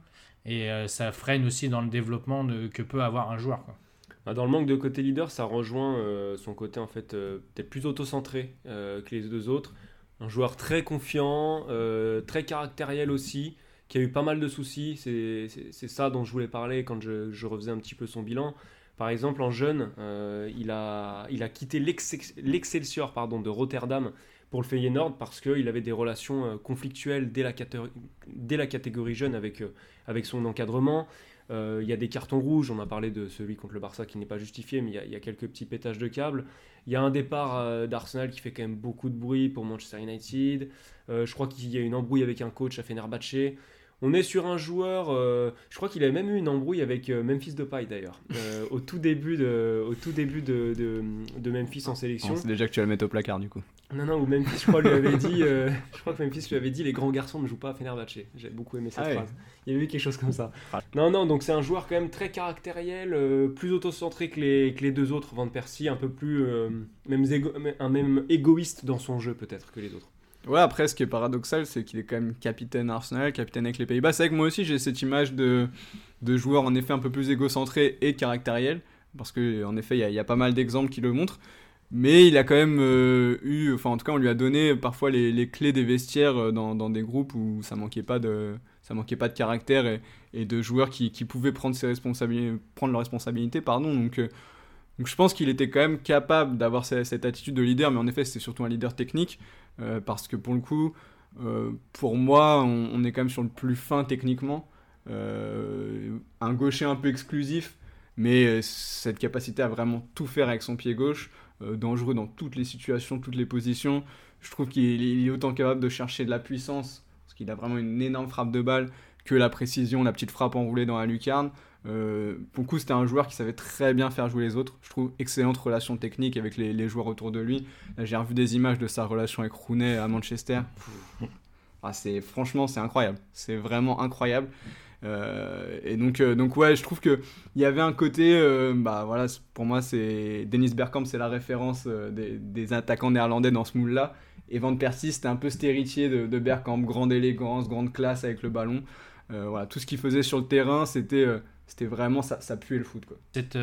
[0.44, 3.64] Et euh, ça freine aussi dans le développement que peut avoir un joueur.
[4.26, 7.70] Bah, dans le manque de côté leader, ça rejoint euh, son côté en fait peut-être
[7.70, 9.74] plus auto-centré que les deux autres.
[10.18, 11.66] Un joueur très confiant,
[12.26, 13.56] très caractériel aussi,
[13.90, 14.96] qui a eu pas mal de soucis.
[14.96, 18.54] C'est ça dont je voulais parler quand je, je, refaisais un petit peu son bilan.
[18.96, 19.90] Par exemple, en jeune,
[20.56, 24.12] il, a, il a quitté l'Excelsior de Rotterdam
[24.50, 27.52] pour le Feyenoord parce qu'il avait des relations euh, conflictuelles dès la,
[28.26, 29.72] dès la catégorie jeune avec, euh,
[30.06, 31.06] avec son encadrement.
[31.50, 34.06] Euh, il y a des cartons rouges, on a parlé de celui contre le Barça
[34.06, 36.44] qui n'est pas justifié, mais il y, a quelques petits pétages de câbles.
[36.86, 40.00] Il y a un départ d'Arsenal qui fait quand même beaucoup de bruit pour Manchester
[40.00, 40.70] United.
[41.08, 43.34] je crois qu'il y a une embrouille avec un coach à Fenerbahce.
[44.02, 47.10] On est sur un joueur, euh, je crois qu'il a même eu une embrouille avec
[47.10, 51.84] euh, Memphis Depay d'ailleurs, euh, au tout début, de, au tout début de, de, Memphis
[51.86, 52.34] en sélection.
[52.36, 53.62] C'est déjà que tu vas le mettre au placard du coup.
[53.92, 56.70] Non, non, ou Memphis, je crois, lui avait dit, je crois que Memphis lui avait
[56.70, 58.20] dit les grands garçons ne jouent pas à Fenerbahce.
[58.36, 59.34] J'ai beaucoup aimé cette ah phrase.
[59.66, 60.50] Il y avait eu quelque chose comme ça.
[60.72, 60.80] Ah.
[60.94, 63.14] Non, non, donc c'est un joueur quand même très caractériel,
[63.54, 66.46] plus autocentré que les, que les deux autres, Van Persie, un peu plus,
[67.06, 67.26] même,
[67.78, 70.08] un même égoïste dans son jeu peut-être que les autres.
[70.46, 73.78] Ouais, après, ce qui est paradoxal, c'est qu'il est quand même capitaine Arsenal, capitaine avec
[73.78, 74.12] les Pays-Bas.
[74.12, 75.68] C'est vrai que moi aussi, j'ai cette image de,
[76.22, 78.80] de joueur en effet un peu plus égocentré et caractériel,
[79.18, 81.38] parce qu'en effet, il y, a pas mal d'exemples qui le montrent.
[81.92, 84.76] Mais il a quand même euh, eu, enfin en tout cas, on lui a donné
[84.76, 88.20] parfois les, les clés des vestiaires euh, dans, dans, des groupes où ça manquait pas
[88.20, 90.00] de, ça manquait pas de caractère
[90.32, 93.60] et, de joueurs qui, qui, pouvaient prendre, ses responsabilités, prendre leurs responsabilités.
[93.60, 93.92] Pardon.
[93.92, 94.28] Donc, euh,
[94.98, 98.06] donc je pense qu'il était quand même capable d'avoir cette, attitude de leader, mais en
[98.06, 99.38] effet, c'était surtout un leader technique.
[99.80, 100.94] Euh, parce que pour le coup,
[101.42, 104.68] euh, pour moi, on, est quand même sur le plus fin techniquement.
[105.08, 107.76] Euh, un gaucher un peu exclusif,
[108.16, 112.64] mais cette capacité à vraiment tout faire avec son pied gauche, dangereux dans toutes les
[112.64, 114.04] situations, toutes les positions.
[114.40, 117.78] Je trouve qu'il est autant capable de chercher de la puissance, parce qu'il a vraiment
[117.78, 118.90] une énorme frappe de balle,
[119.24, 121.50] que la précision, la petite frappe enroulée dans la lucarne.
[121.86, 124.78] Euh, pour le coup, c'était un joueur qui savait très bien faire jouer les autres.
[124.82, 127.66] Je trouve excellente relation technique avec les, joueurs autour de lui.
[127.98, 130.60] J'ai revu des images de sa relation avec Rooney à Manchester.
[131.82, 134.48] Ah, c'est franchement c'est incroyable, c'est vraiment incroyable.
[135.02, 137.20] Euh, et donc, euh, donc ouais, je trouve que
[137.56, 141.28] il y avait un côté, euh, bah voilà, pour moi c'est Dennis Bergkamp, c'est la
[141.28, 144.14] référence des, des, attaquants néerlandais dans ce moule-là.
[144.50, 148.24] Et Van Persie, c'était un peu cet héritier de, de, Bergkamp, grande élégance, grande classe
[148.24, 148.82] avec le ballon.
[149.30, 151.24] voilà, tout ce qu'il faisait sur le terrain, c'était
[151.70, 153.16] c'était vraiment ça, ça puait le foot quoi.
[153.32, 153.58] Cette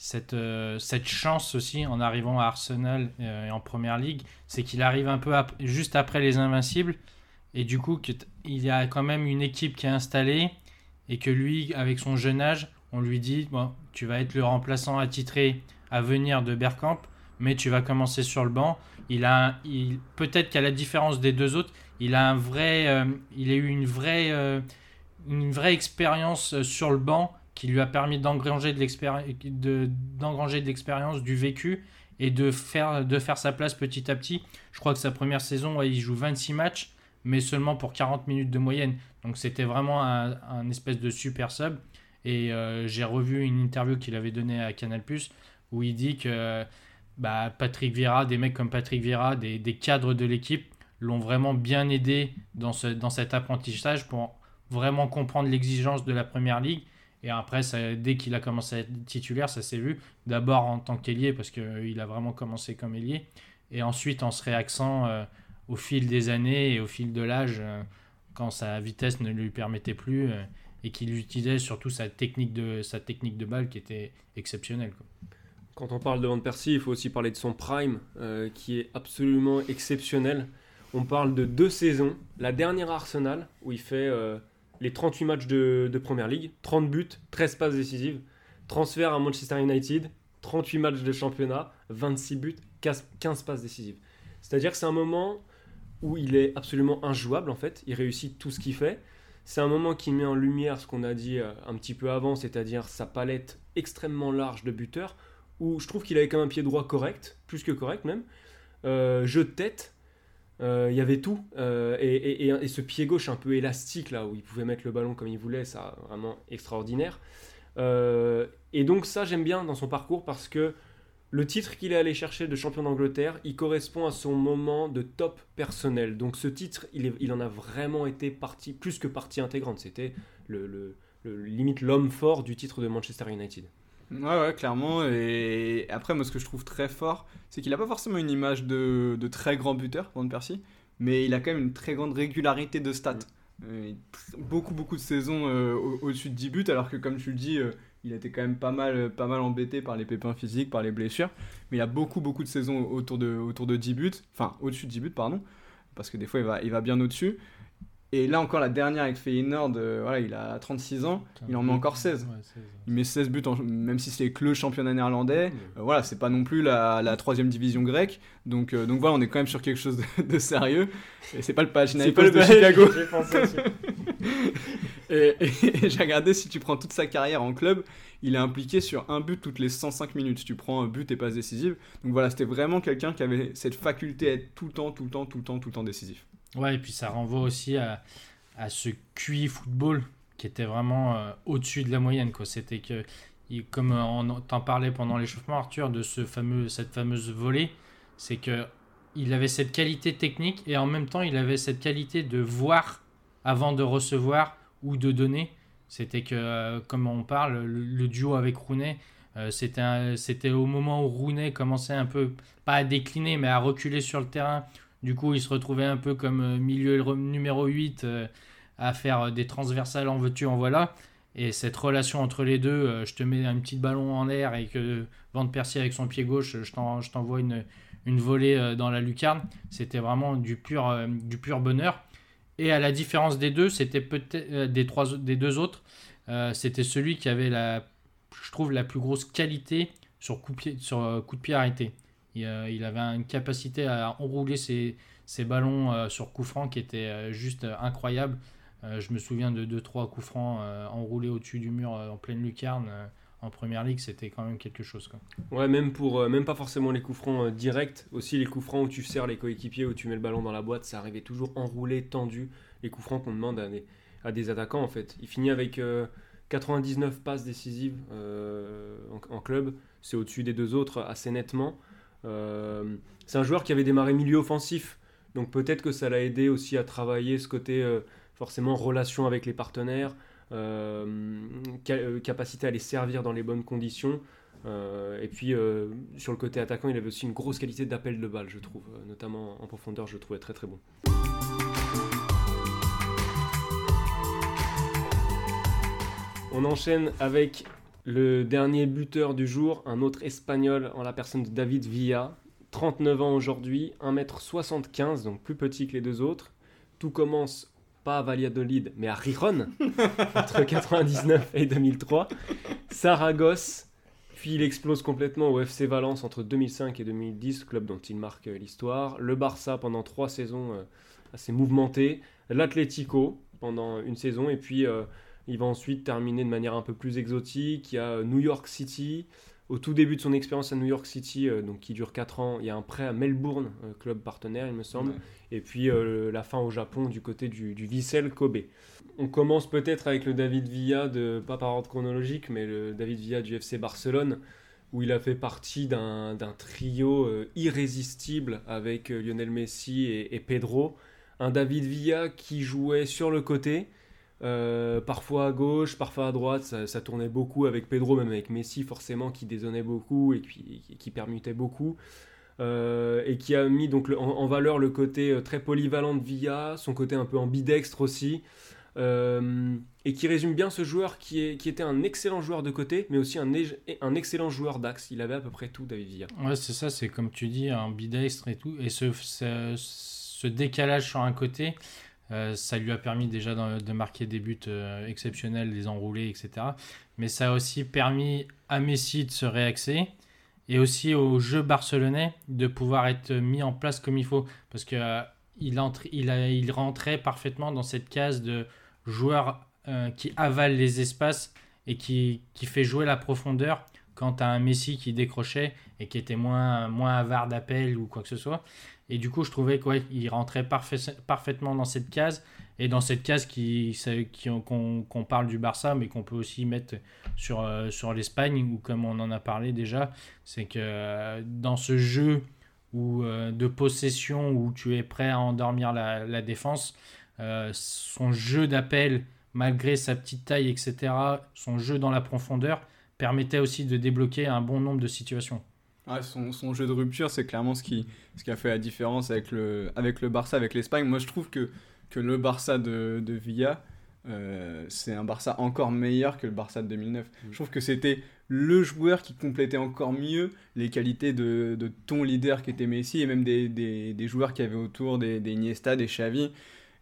[0.00, 0.36] cette,
[0.78, 5.18] cette chance aussi en arrivant à Arsenal et en première ligue, c'est qu'il arrive un
[5.18, 6.94] peu juste après les Invincibles
[7.52, 8.00] et du coup
[8.44, 10.52] il y a quand même une équipe qui est installée
[11.08, 13.48] et que lui, avec son jeune âge, on lui dit
[13.92, 17.00] tu vas être le remplaçant attitré à venir de Bergkamp,
[17.40, 18.78] mais tu vas commencer sur le banc.
[19.08, 19.58] Il a,
[20.16, 23.04] peut-être qu'à la différence des deux autres, il a un vrai, euh,
[23.36, 24.60] il a eu une vraie, euh,
[25.26, 29.24] une vraie expérience euh, sur le banc qui lui a permis d'engranger de l'expérience,
[31.22, 31.84] du vécu
[32.20, 34.42] et de faire, de faire sa place petit à petit.
[34.70, 36.92] Je crois que sa première saison, il joue 26 matchs
[37.24, 38.96] mais seulement pour 40 minutes de moyenne.
[39.22, 41.76] Donc c'était vraiment un, espèce de super sub.
[42.24, 45.02] Et euh, j'ai revu une interview qu'il avait donnée à Canal
[45.70, 46.64] où il dit que
[47.18, 51.88] bah, Patrick Vieira, des mecs comme Patrick Vieira, des, cadres de l'équipe, l'ont vraiment bien
[51.90, 54.37] aidé dans, ce, dans cet apprentissage pour
[54.70, 56.82] vraiment comprendre l'exigence de la première ligue.
[57.22, 57.62] Et après,
[57.96, 60.00] dès qu'il a commencé à être titulaire, ça s'est vu.
[60.26, 63.26] D'abord en tant qu'ailier, parce qu'il a vraiment commencé comme ailier.
[63.70, 65.24] Et ensuite en se réaxant euh,
[65.68, 67.82] au fil des années et au fil de l'âge, euh,
[68.34, 70.42] quand sa vitesse ne lui permettait plus, euh,
[70.84, 74.92] et qu'il utilisait surtout sa technique, de, sa technique de balle qui était exceptionnelle.
[75.74, 78.80] Quand on parle de Van Persie, il faut aussi parler de son prime, euh, qui
[78.80, 80.48] est absolument exceptionnel.
[80.94, 82.16] On parle de deux saisons.
[82.38, 84.10] La dernière Arsenal, où il fait
[84.80, 88.20] les 38 matchs de, de, Première Ligue, 30 buts, 13 passes décisives.
[88.66, 90.10] Transfert à Manchester United,
[90.42, 93.96] 38 matchs de championnat, 26 buts, 15 passes décisives.
[94.42, 95.42] C'est-à-dire que c'est un moment
[96.02, 99.00] où il est absolument injouable en fait, il réussit tout ce qu'il fait.
[99.44, 102.10] C'est un moment qui met en lumière ce qu'on a dit euh, un petit peu
[102.10, 105.16] avant, c'est-à-dire sa palette extrêmement large de buteurs,
[105.58, 108.24] où je trouve qu'il avait quand même un pied droit correct, plus que correct même.
[108.84, 109.94] Euh, jeu de tête,
[110.60, 111.44] euh, il y avait tout.
[111.58, 115.14] et, et, ce pied gauche un peu élastique, là, où il pouvait mettre le ballon
[115.14, 117.20] comme il voulait, ça vraiment extraordinaire.
[117.76, 120.74] et donc ça j'aime bien dans son parcours parce que
[121.30, 125.02] le titre qu'il est allé chercher de champion d'Angleterre, il correspond à son moment de
[125.02, 126.16] top personnel.
[126.16, 129.78] Donc ce titre, il, en a vraiment été partie, plus que partie intégrante.
[129.78, 130.14] C'était
[130.46, 133.64] le, limite l'homme fort du titre de Manchester United.
[134.10, 135.04] Ouais, ouais, clairement.
[135.04, 138.30] Et après, moi, ce que je trouve très fort, c'est qu'il n'a pas forcément une
[138.30, 140.62] image de, très grand buteur, Van Persie,
[140.98, 143.14] mais il a quand même une très grande régularité de stats.
[143.60, 143.64] Mm.
[143.64, 143.92] Euh,
[144.38, 147.58] beaucoup, beaucoup de saisons euh, au-dessus de 10 buts, alors que, comme tu le dis,
[147.58, 147.72] euh,
[148.04, 150.92] il était quand même pas mal, pas mal embêté par les pépins physiques, par les
[150.92, 151.30] blessures.
[151.70, 154.56] Mais il y a beaucoup, beaucoup de saisons autour de, autour de 10 buts, enfin
[154.60, 155.42] au-dessus de 10 buts, pardon,
[155.94, 157.38] parce que des fois il va, il va bien au-dessus.
[158.10, 161.62] Et là encore, la dernière avec Feyenoord, euh, voilà, il a 36 ans, il en
[161.62, 162.26] met encore 16.
[162.86, 165.52] Il met 16 buts, même si c'est que le championnat néerlandais.
[165.76, 168.18] Euh, voilà, c'est pas non plus la, la troisième division grecque.
[168.46, 170.88] Donc, euh, donc voilà, on est quand même sur quelque chose de, sérieux.
[171.36, 172.86] Et c'est pas le Panathinaikos de Chicago.
[175.10, 177.84] et, et j'ai regardé, si tu prends toute sa carrière en club,
[178.22, 180.46] il est impliqué sur un but toutes les 105 minutes.
[180.46, 181.76] Tu prends un but et passe décisive.
[182.02, 185.04] Donc voilà, c'était vraiment quelqu'un qui avait cette faculté à être tout le temps, tout
[185.04, 186.24] le temps, tout le temps, tout le temps décisif.
[186.56, 188.02] Ouais, et puis ça renvoie aussi à,
[188.56, 190.02] à ce QI football
[190.36, 192.32] qui était vraiment euh, au-dessus de la moyenne.
[192.44, 193.04] C'était que,
[193.70, 197.70] comme on t'en parlait pendant l'échauffement, Arthur, de ce fameux, cette fameuse volée,
[198.16, 198.66] c'est que
[199.16, 203.02] il avait cette qualité technique et en même temps il avait cette qualité de voir
[203.44, 205.50] avant de recevoir ou de donner.
[205.88, 208.98] C'était que, euh, comme on parle, le, duo avec Rooney,
[209.36, 212.32] euh, c'était au moment où Rooney commençait un peu,
[212.64, 214.66] pas à décliner, mais à reculer sur le terrain,
[215.02, 218.26] du coup, il se retrouvait un peu comme euh, milieu numéro 8 euh,
[218.78, 220.94] à faire euh, des transversales en veux-tu, en voilà.
[221.34, 224.66] Et cette relation entre les deux, je te mets un petit ballon en l'air et
[224.66, 227.64] que Van Persie avec son pied gauche, je t'envoie une,
[228.06, 229.42] une volée dans la lucarne.
[229.70, 232.02] C'était vraiment du pur, du pur bonheur.
[232.56, 235.84] Et à la différence des deux, c'était peut-être des, trois, des deux autres,
[236.54, 237.86] c'était celui qui avait la,
[238.42, 241.92] je trouve, la plus grosse qualité sur coup, sur coup de pied arrêté.
[242.44, 244.96] Euh, il, avait une capacité à enrouler ses,
[245.44, 248.38] ballons euh, sur coup franc qui était euh, juste incroyable.
[248.82, 250.60] je me souviens de 2-3 coups francs
[250.92, 252.88] enroulés au-dessus du mur en pleine lucarne
[253.40, 255.08] en première ligue, c'était quand même quelque chose.
[255.52, 258.88] Ouais, même pour même pas forcément les coups francs directs, aussi les coups francs où
[258.88, 261.52] tu serres les coéquipiers, où tu mets le ballon dans la boîte, ça arrivait toujours
[261.54, 262.50] enroulé, tendu.
[262.82, 263.60] Les coups francs qu'on demande
[264.24, 265.16] à des, attaquants en fait.
[265.20, 265.80] Il finit avec
[266.48, 267.98] 99 passes décisives
[269.30, 271.76] en, club, c'est au-dessus des deux autres assez nettement.
[272.24, 274.98] Euh, c'est un joueur qui avait démarré milieu offensif
[275.34, 278.00] Donc peut-être que ça l'a aidé aussi à travailler ce côté euh,
[278.34, 280.14] forcément relation avec les partenaires,
[280.52, 281.38] euh,
[281.86, 284.20] ca- capacité à les servir dans les bonnes conditions.
[285.22, 285.54] Et puis
[286.16, 288.82] sur le côté attaquant, il avait aussi une grosse qualité d'appel de balle, je trouve,
[289.06, 290.78] notamment en profondeur, je le trouvais très très bon.
[296.52, 297.64] On enchaîne avec
[298.08, 302.38] le dernier buteur du jour, un autre espagnol en la personne de David Villa,
[302.70, 306.50] 39 ans aujourd'hui, 1m75, donc plus petit que les deux autres.
[306.98, 307.70] Tout commence
[308.04, 309.66] pas à Valladolid, mais à Rijon,
[310.34, 312.28] entre 99 et 2003.
[312.88, 313.88] Saragosse,
[314.36, 318.46] puis il explose complètement au FC Valence entre 2005 et 2010, club dont il marque
[318.46, 319.18] euh, l'histoire.
[319.20, 320.82] Le Barça pendant trois saisons euh,
[321.34, 322.22] assez mouvementées.
[322.48, 325.02] L'Atlético pendant une saison, et puis euh,
[325.48, 327.92] il va ensuite terminer de manière un peu plus exotique.
[327.92, 329.26] Il y a New York City.
[329.68, 332.40] Au tout début de son expérience à New York City, euh, donc qui dure 4
[332.40, 335.10] ans, il y a un prêt à Melbourne, euh, club partenaire, il me semble.
[335.10, 335.18] Ouais.
[335.50, 338.58] Et puis euh, la fin au Japon du côté du, du Vissel Kobe.
[339.18, 343.18] On commence peut-être avec le David Villa, de, pas par ordre chronologique, mais le David
[343.18, 344.40] Villa du FC Barcelone,
[344.92, 350.40] où il a fait partie d'un trio euh, irrésistible avec euh, Lionel Messi et, et
[350.40, 350.96] Pedro.
[351.40, 353.88] Un David Villa qui jouait sur le côté,
[354.42, 358.82] euh, parfois à gauche, parfois à droite, ça, tournait beaucoup avec Pedro, même avec Messi
[358.82, 361.96] forcément, qui dézonnait beaucoup et qui, qui permutait beaucoup.
[362.60, 366.74] Euh, et qui a mis donc en, valeur le côté euh, très polyvalent de Villa,
[366.76, 368.42] son côté un peu ambidextre aussi,
[368.96, 373.06] et qui résume bien ce joueur qui, est, qui était un excellent joueur de côté,
[373.10, 373.52] mais aussi un,
[374.00, 375.12] un excellent joueur d'axe.
[375.12, 376.26] Il avait à peu près tout, David Villa.
[376.42, 378.74] Ouais, c'est ça, c'est comme tu dis, un bidextre et tout.
[378.80, 379.12] Et ce,
[379.76, 381.74] ce décalage sur un côté,
[382.30, 386.66] euh, ça lui a permis déjà de, marquer des buts euh, exceptionnels, des enroulés, etc.
[387.16, 390.08] Mais ça a aussi permis à Messi de se réaxer
[390.68, 394.46] et aussi au jeu barcelonais de pouvoir être mis en place comme il faut.
[394.70, 395.22] Parce que euh,
[395.58, 398.66] il, entre, il, a, il rentrait parfaitement dans cette case de
[399.06, 399.64] joueur
[400.18, 401.54] qui avale les espaces
[401.86, 406.18] et qui, qui fait jouer la profondeur quand as un Messi qui décrochait et qui
[406.18, 408.64] était moins, moins avare d'appel ou quoi que ce soit.
[409.10, 412.44] Et du coup, je trouvais qu'il rentrait parfait- parfaitement dans cette case
[412.78, 413.98] et dans cette case qui,
[414.32, 416.94] qui- qu'on qu'on parle du Barça, mais qu'on peut aussi mettre
[417.36, 420.12] sur, euh, sur l'Espagne, ou comme on en a parlé déjà,
[420.44, 422.42] c'est que euh, dans ce jeu
[422.94, 426.94] euh, de possession où tu es prêt à endormir la, la défense,
[427.72, 431.12] son jeu d'appel, malgré sa petite taille, etc.,
[431.54, 432.80] son jeu dans la profondeur,
[433.16, 435.62] permettait aussi de débloquer un bon nombre de situations.
[436.08, 438.78] Ouais, son, son jeu de rupture, c'est clairement ce qui, ce qui a fait la
[438.78, 441.04] différence avec le, avec le Barça, avec l'Espagne.
[441.06, 441.68] Moi, je trouve que,
[442.08, 443.84] que le Barça de, de Villa,
[444.26, 447.30] euh, c'est un Barça encore meilleur que le Barça de 2009.
[447.50, 452.22] Je trouve que c'était le joueur qui complétait encore mieux les qualités de, de ton
[452.24, 455.40] leader qui était Messi et même des, des, des joueurs qu'il y avait autour, des,
[455.40, 456.52] des Iniesta, des Xavi.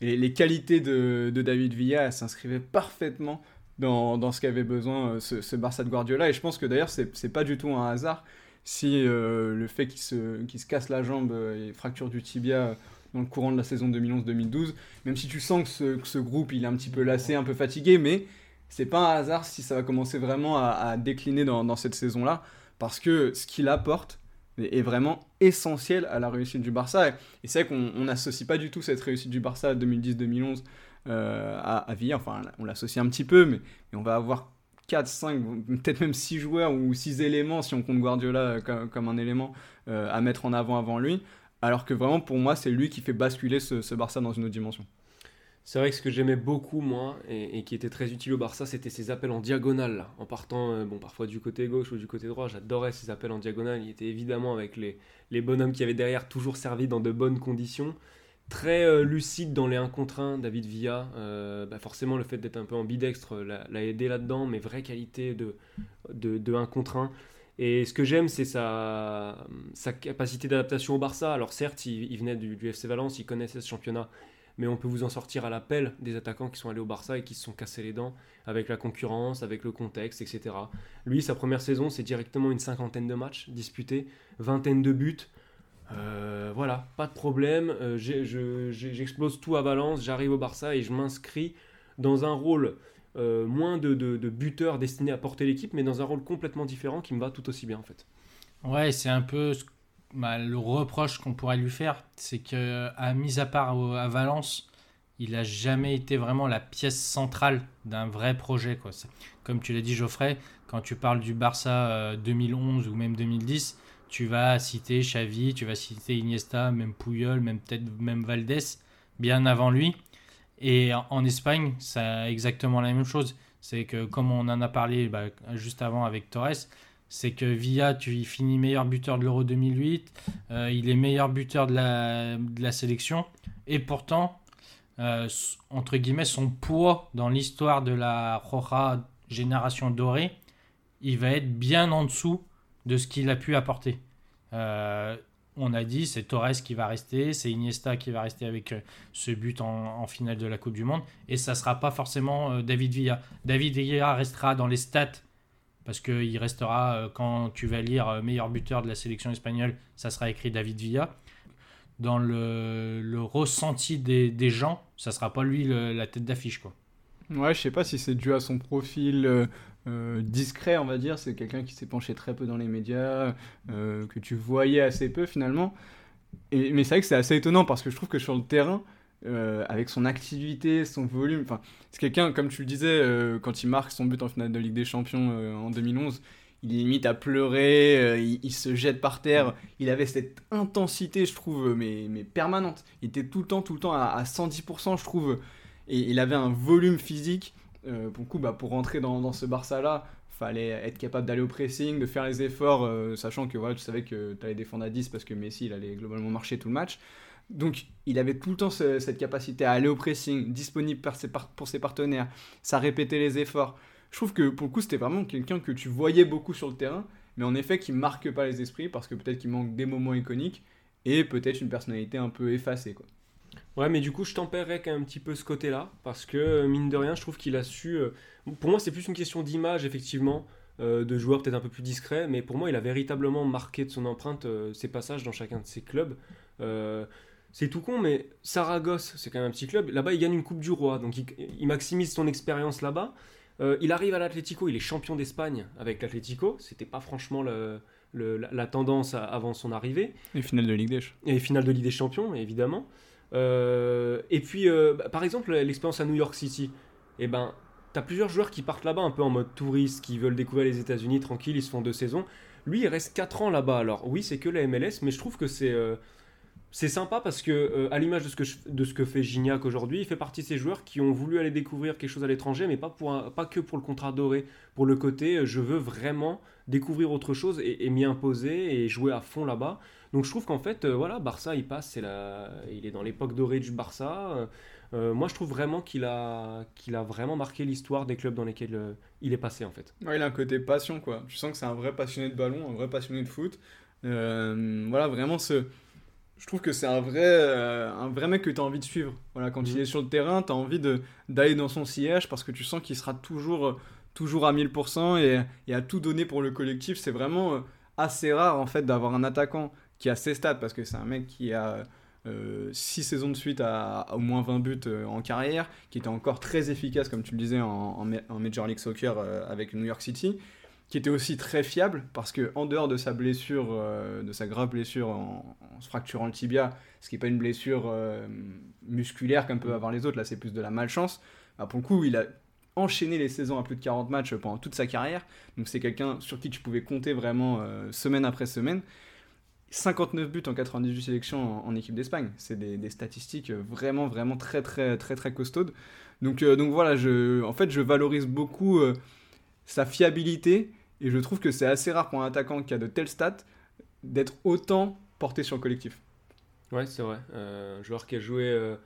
[0.00, 3.40] Et les qualités de, de David Villa s'inscrivaient parfaitement
[3.78, 6.28] dans, dans ce qu'avait besoin euh, ce, ce Barça de Guardiola.
[6.28, 8.24] Et je pense que d'ailleurs, c'est pas du tout un hasard
[8.66, 12.76] si euh, le fait qu'il se, se casse la jambe et fracture du tibia
[13.14, 14.74] dans le courant de la saison 2011-2012,
[15.04, 17.36] même si tu sens que ce, que ce groupe il est un petit peu lassé,
[17.36, 18.26] un peu fatigué, mais
[18.68, 22.42] c'est pas un hasard si ça va commencer vraiment à, décliner dans, cette saison-là,
[22.80, 24.18] parce que ce qu'il apporte
[24.58, 27.10] est vraiment essentiel à la réussite du Barça.
[27.10, 27.12] Et,
[27.44, 30.64] c'est vrai qu'on on n'associe pas du tout cette réussite du Barça 2010-2011
[31.06, 33.60] euh, à, à enfin on l'associe un petit peu, mais,
[33.92, 34.50] mais on va avoir
[34.86, 38.88] 4, 5, peut-être même 6 joueurs ou 6 éléments, si on compte Guardiola euh, comme,
[38.88, 39.52] comme un élément
[39.88, 41.22] euh, à mettre en avant avant lui.
[41.62, 44.52] Alors que vraiment, pour moi, c'est lui qui fait basculer ce, Barça dans une autre
[44.52, 44.86] dimension.
[45.64, 48.66] C'est vrai que ce que j'aimais beaucoup, moi, et, qui était très utile au Barça,
[48.66, 52.06] c'était ses appels en diagonale, en partant, euh, bon, parfois du côté gauche ou du
[52.06, 52.46] côté droit.
[52.46, 53.82] J'adorais ces appels en diagonale.
[53.82, 54.98] Il était évidemment avec les,
[55.32, 57.96] les bonhommes qui avaient derrière toujours servi dans de bonnes conditions.
[58.48, 61.10] Très euh, lucide dans les 1 contre 1, David Villa.
[61.16, 65.34] Euh, bah, forcément, le fait d'être un peu ambidextre l'a aidé là-dedans, mais vraie qualité
[65.34, 65.56] de,
[66.12, 67.10] de, de 1 contre 1.
[67.58, 71.34] Et ce que j'aime, c'est sa, sa capacité d'adaptation au Barça.
[71.34, 74.08] Alors certes, il, il venait du, du FC Valence, il connaissait ce championnat,
[74.58, 77.18] mais on peut vous en sortir à l'appel des attaquants qui sont allés au Barça
[77.18, 78.14] et qui se sont cassés les dents
[78.46, 80.54] avec la concurrence, avec le contexte, etc.
[81.04, 84.06] Lui, sa première saison, c'est directement une cinquantaine de matchs disputés,
[84.38, 85.16] vingtaine de buts.
[85.92, 87.70] Euh, voilà, pas de problème.
[87.80, 91.54] Euh, J'explose tout à Valence, j'arrive au Barça et je m'inscris
[91.98, 92.76] dans un rôle
[93.16, 93.94] euh, moins de,
[94.28, 97.48] buteur destiné à porter l'équipe, mais dans un rôle complètement différent qui me va tout
[97.48, 98.06] aussi bien en fait.
[98.64, 99.52] Ouais, c'est un peu
[100.14, 104.68] bah, le reproche qu'on pourrait lui faire, c'est que, à mis à part à Valence,
[105.18, 108.76] il a jamais été vraiment la pièce centrale d'un vrai projet.
[108.76, 108.90] Quoi.
[109.44, 113.78] Comme tu l'as dit, Geoffrey, quand tu parles du Barça euh, 2011 ou même 2010,
[114.16, 118.78] tu vas citer Xavi, tu vas citer Iniesta, même Puyol, même peut-être même Valdés,
[119.18, 119.94] bien avant lui.
[120.58, 123.36] Et en, Espagne, c'est exactement la même chose.
[123.60, 126.64] C'est que comme on en a parlé bah, juste avant avec Torres,
[127.10, 130.10] c'est que Villa, tu il finit meilleur buteur de l'Euro 2008,
[130.50, 133.26] euh, il est meilleur buteur de la, sélection,
[133.66, 134.40] et pourtant,
[134.98, 135.28] euh,
[135.68, 140.32] entre guillemets, son poids dans l'histoire de la Roja génération dorée,
[141.02, 142.42] il va être bien en dessous
[142.86, 143.98] de ce qu'il a pu apporter.
[144.56, 145.16] Euh,
[145.58, 148.80] on a dit, c'est Torres qui va rester, c'est Iniesta qui va rester avec euh,
[149.12, 152.62] ce but en, finale de la Coupe du Monde, et ça sera pas forcément euh,
[152.62, 153.22] David Villa.
[153.44, 155.12] David Villa restera dans les stats
[155.84, 160.28] parce qu'il restera, quand tu vas lire meilleur buteur de la sélection espagnole, ça sera
[160.28, 161.14] écrit David Villa.
[162.00, 166.58] Dans le, ressenti des, gens, ça sera pas lui la tête d'affiche.
[166.58, 166.74] quoi.
[167.30, 169.46] Ouais, je sais pas si c'est dû à son profil euh,
[169.88, 171.18] euh, discret, on va dire.
[171.18, 173.34] C'est quelqu'un qui s'est penché très peu dans les médias,
[173.70, 175.74] euh, que tu voyais assez peu finalement.
[176.52, 178.82] Mais c'est vrai que c'est assez étonnant parce que je trouve que sur le terrain,
[179.68, 181.44] avec son activité, son volume,
[181.90, 183.02] c'est quelqu'un, comme tu le disais,
[183.42, 186.22] quand il marque son but en finale de Ligue des Champions en 2011,
[186.62, 189.54] il limite à pleurer, il, se jette par terre.
[189.80, 192.84] Il avait cette intensité, je trouve, mais, permanente.
[193.02, 195.38] Il était tout le temps, tout le temps à 110%, je trouve.
[195.88, 197.54] Et il avait un volume physique.
[197.86, 201.46] Euh, pour le coup, bah, pour rentrer dans, ce Barça-là, fallait être capable d'aller au
[201.46, 204.84] pressing, de faire les efforts, euh, sachant que voilà, tu savais que tu allais défendre
[204.84, 206.98] à 10 parce que Messi, il allait globalement marcher tout le match.
[207.48, 211.00] Donc, il avait tout le temps ce- cette capacité à aller au pressing, disponible
[211.56, 212.28] pour ses partenaires,
[212.62, 213.78] ça répétait les efforts.
[214.10, 216.74] Je trouve que pour le coup, c'était vraiment quelqu'un que tu voyais beaucoup sur le
[216.76, 217.06] terrain,
[217.36, 220.14] mais en effet qui marque pas les esprits parce que peut-être qu'il manque des moments
[220.14, 220.62] iconiques
[221.04, 222.94] et peut-être une personnalité un peu effacée.
[223.76, 226.36] Ouais, mais du coup, je tempérerais quand même un petit peu ce côté-là, parce que,
[226.36, 227.96] euh, mine de rien, je trouve qu'il a su...
[227.96, 228.10] euh,
[228.60, 230.46] Pour moi, c'est plus une question d'image, effectivement,
[230.80, 233.84] euh, de joueur peut-être un peu plus discret, mais pour moi, il a véritablement marqué
[233.84, 236.16] de son empreinte euh, ses passages dans chacun de ses clubs.
[237.52, 239.88] C'est tout con, mais Saragosse, c'est quand même un petit club.
[239.88, 241.24] Là-bas, il gagne une Coupe du Roi, donc il,
[241.58, 243.14] il maximise son expérience là-bas.
[243.80, 246.58] Il arrive à l'Atlético, il est champion d'Espagne avec l'Atlético.
[246.60, 247.80] C'était pas franchement le-
[248.12, 250.12] le- la, la tendance avant son arrivée.
[250.34, 251.32] Et finale de Ligue des Champions.
[251.32, 252.86] Et finale de Ligue des Champions, évidemment.
[253.36, 256.70] Euh, et puis, euh, bah, par exemple, l'expérience à New York City.
[257.18, 257.54] Et ben,
[257.92, 260.80] t'as plusieurs joueurs qui partent là-bas un peu en mode touriste, qui veulent découvrir les
[260.80, 262.24] États-Unis tranquille, ils se font deux saisons.
[262.66, 263.78] Lui, il reste 4 ans là-bas.
[263.78, 265.72] Alors, oui, c'est que la MLS, mais je trouve que c'est.
[266.76, 269.22] C'est sympa parce que, euh, à l'image de, ce que je- de ce que fait
[269.22, 272.22] Gignac aujourd'hui, il fait partie de ces joueurs qui ont voulu aller découvrir quelque chose
[272.22, 275.46] à l'étranger, mais pas, pour pas que pour le contrat doré, pour le côté euh,
[275.46, 279.80] je veux vraiment découvrir autre chose et, m'y imposer et jouer à fond là-bas.
[280.12, 283.60] Donc je trouve qu'en fait, euh, voilà, Barça, il passe, il est dans l'époque dorée
[283.60, 284.46] du Barça.
[284.92, 288.96] Moi, je trouve vraiment qu'il a, qu'il a vraiment marqué l'histoire des clubs dans lesquels
[289.22, 289.94] il est passé, en fait.
[290.02, 291.22] Il a un côté passion, quoi.
[291.26, 293.58] Tu sens que c'est un vrai passionné de ballon, un vrai passionné de foot.
[294.02, 295.64] Voilà, vraiment, ce...
[296.38, 298.84] je trouve que c'est un vrai, euh, un vrai mec que tu as envie de
[298.84, 299.14] suivre.
[299.34, 302.28] Voilà, quand il est sur le terrain, tu as envie de- d'aller dans son sillage
[302.28, 303.80] parce que tu sens qu'il sera toujours,
[304.14, 306.98] toujours à 1000% et, et à tout donner pour le collectif.
[306.98, 307.60] C'est vraiment euh,
[307.96, 311.04] assez rare, en fait, d'avoir un attaquant qui a ses stats parce que c'est un
[311.06, 311.84] mec qui a.
[312.72, 316.08] 6 saisons de suite à, à au moins 20 buts euh, en carrière, qui était
[316.08, 319.46] encore très efficace, comme tu le disais, en, en ma- en Major League Soccer euh,
[319.48, 320.36] avec New York City,
[320.88, 324.46] qui était aussi très fiable, parce que en dehors de sa blessure, euh, de sa
[324.46, 328.26] grave blessure en, se fracturant le tibia, ce qui n'est pas une blessure euh,
[328.86, 331.20] musculaire comme peuvent avoir les autres, là c'est plus de la malchance,
[331.58, 332.24] bah, pour le coup il a
[332.76, 335.26] enchaîné les saisons à plus de 40 matchs pendant toute sa carrière,
[335.56, 338.82] donc c'est quelqu'un sur qui tu pouvais compter vraiment euh, semaine après semaine.
[339.70, 342.30] 59 buts en 98 sélections en, équipe d'Espagne.
[342.36, 345.72] C'est des, statistiques vraiment, vraiment très, très, très, très costaudes.
[346.22, 348.80] Donc, donc voilà, en fait, je valorise beaucoup
[349.66, 352.86] sa fiabilité et je trouve que c'est assez rare pour un attaquant qui a de
[352.86, 353.36] telles stats
[354.02, 356.00] d'être autant porté sur le collectif.
[356.72, 357.18] Ouais, c'est vrai.
[357.34, 358.76] Euh, un joueur qui a joué euh,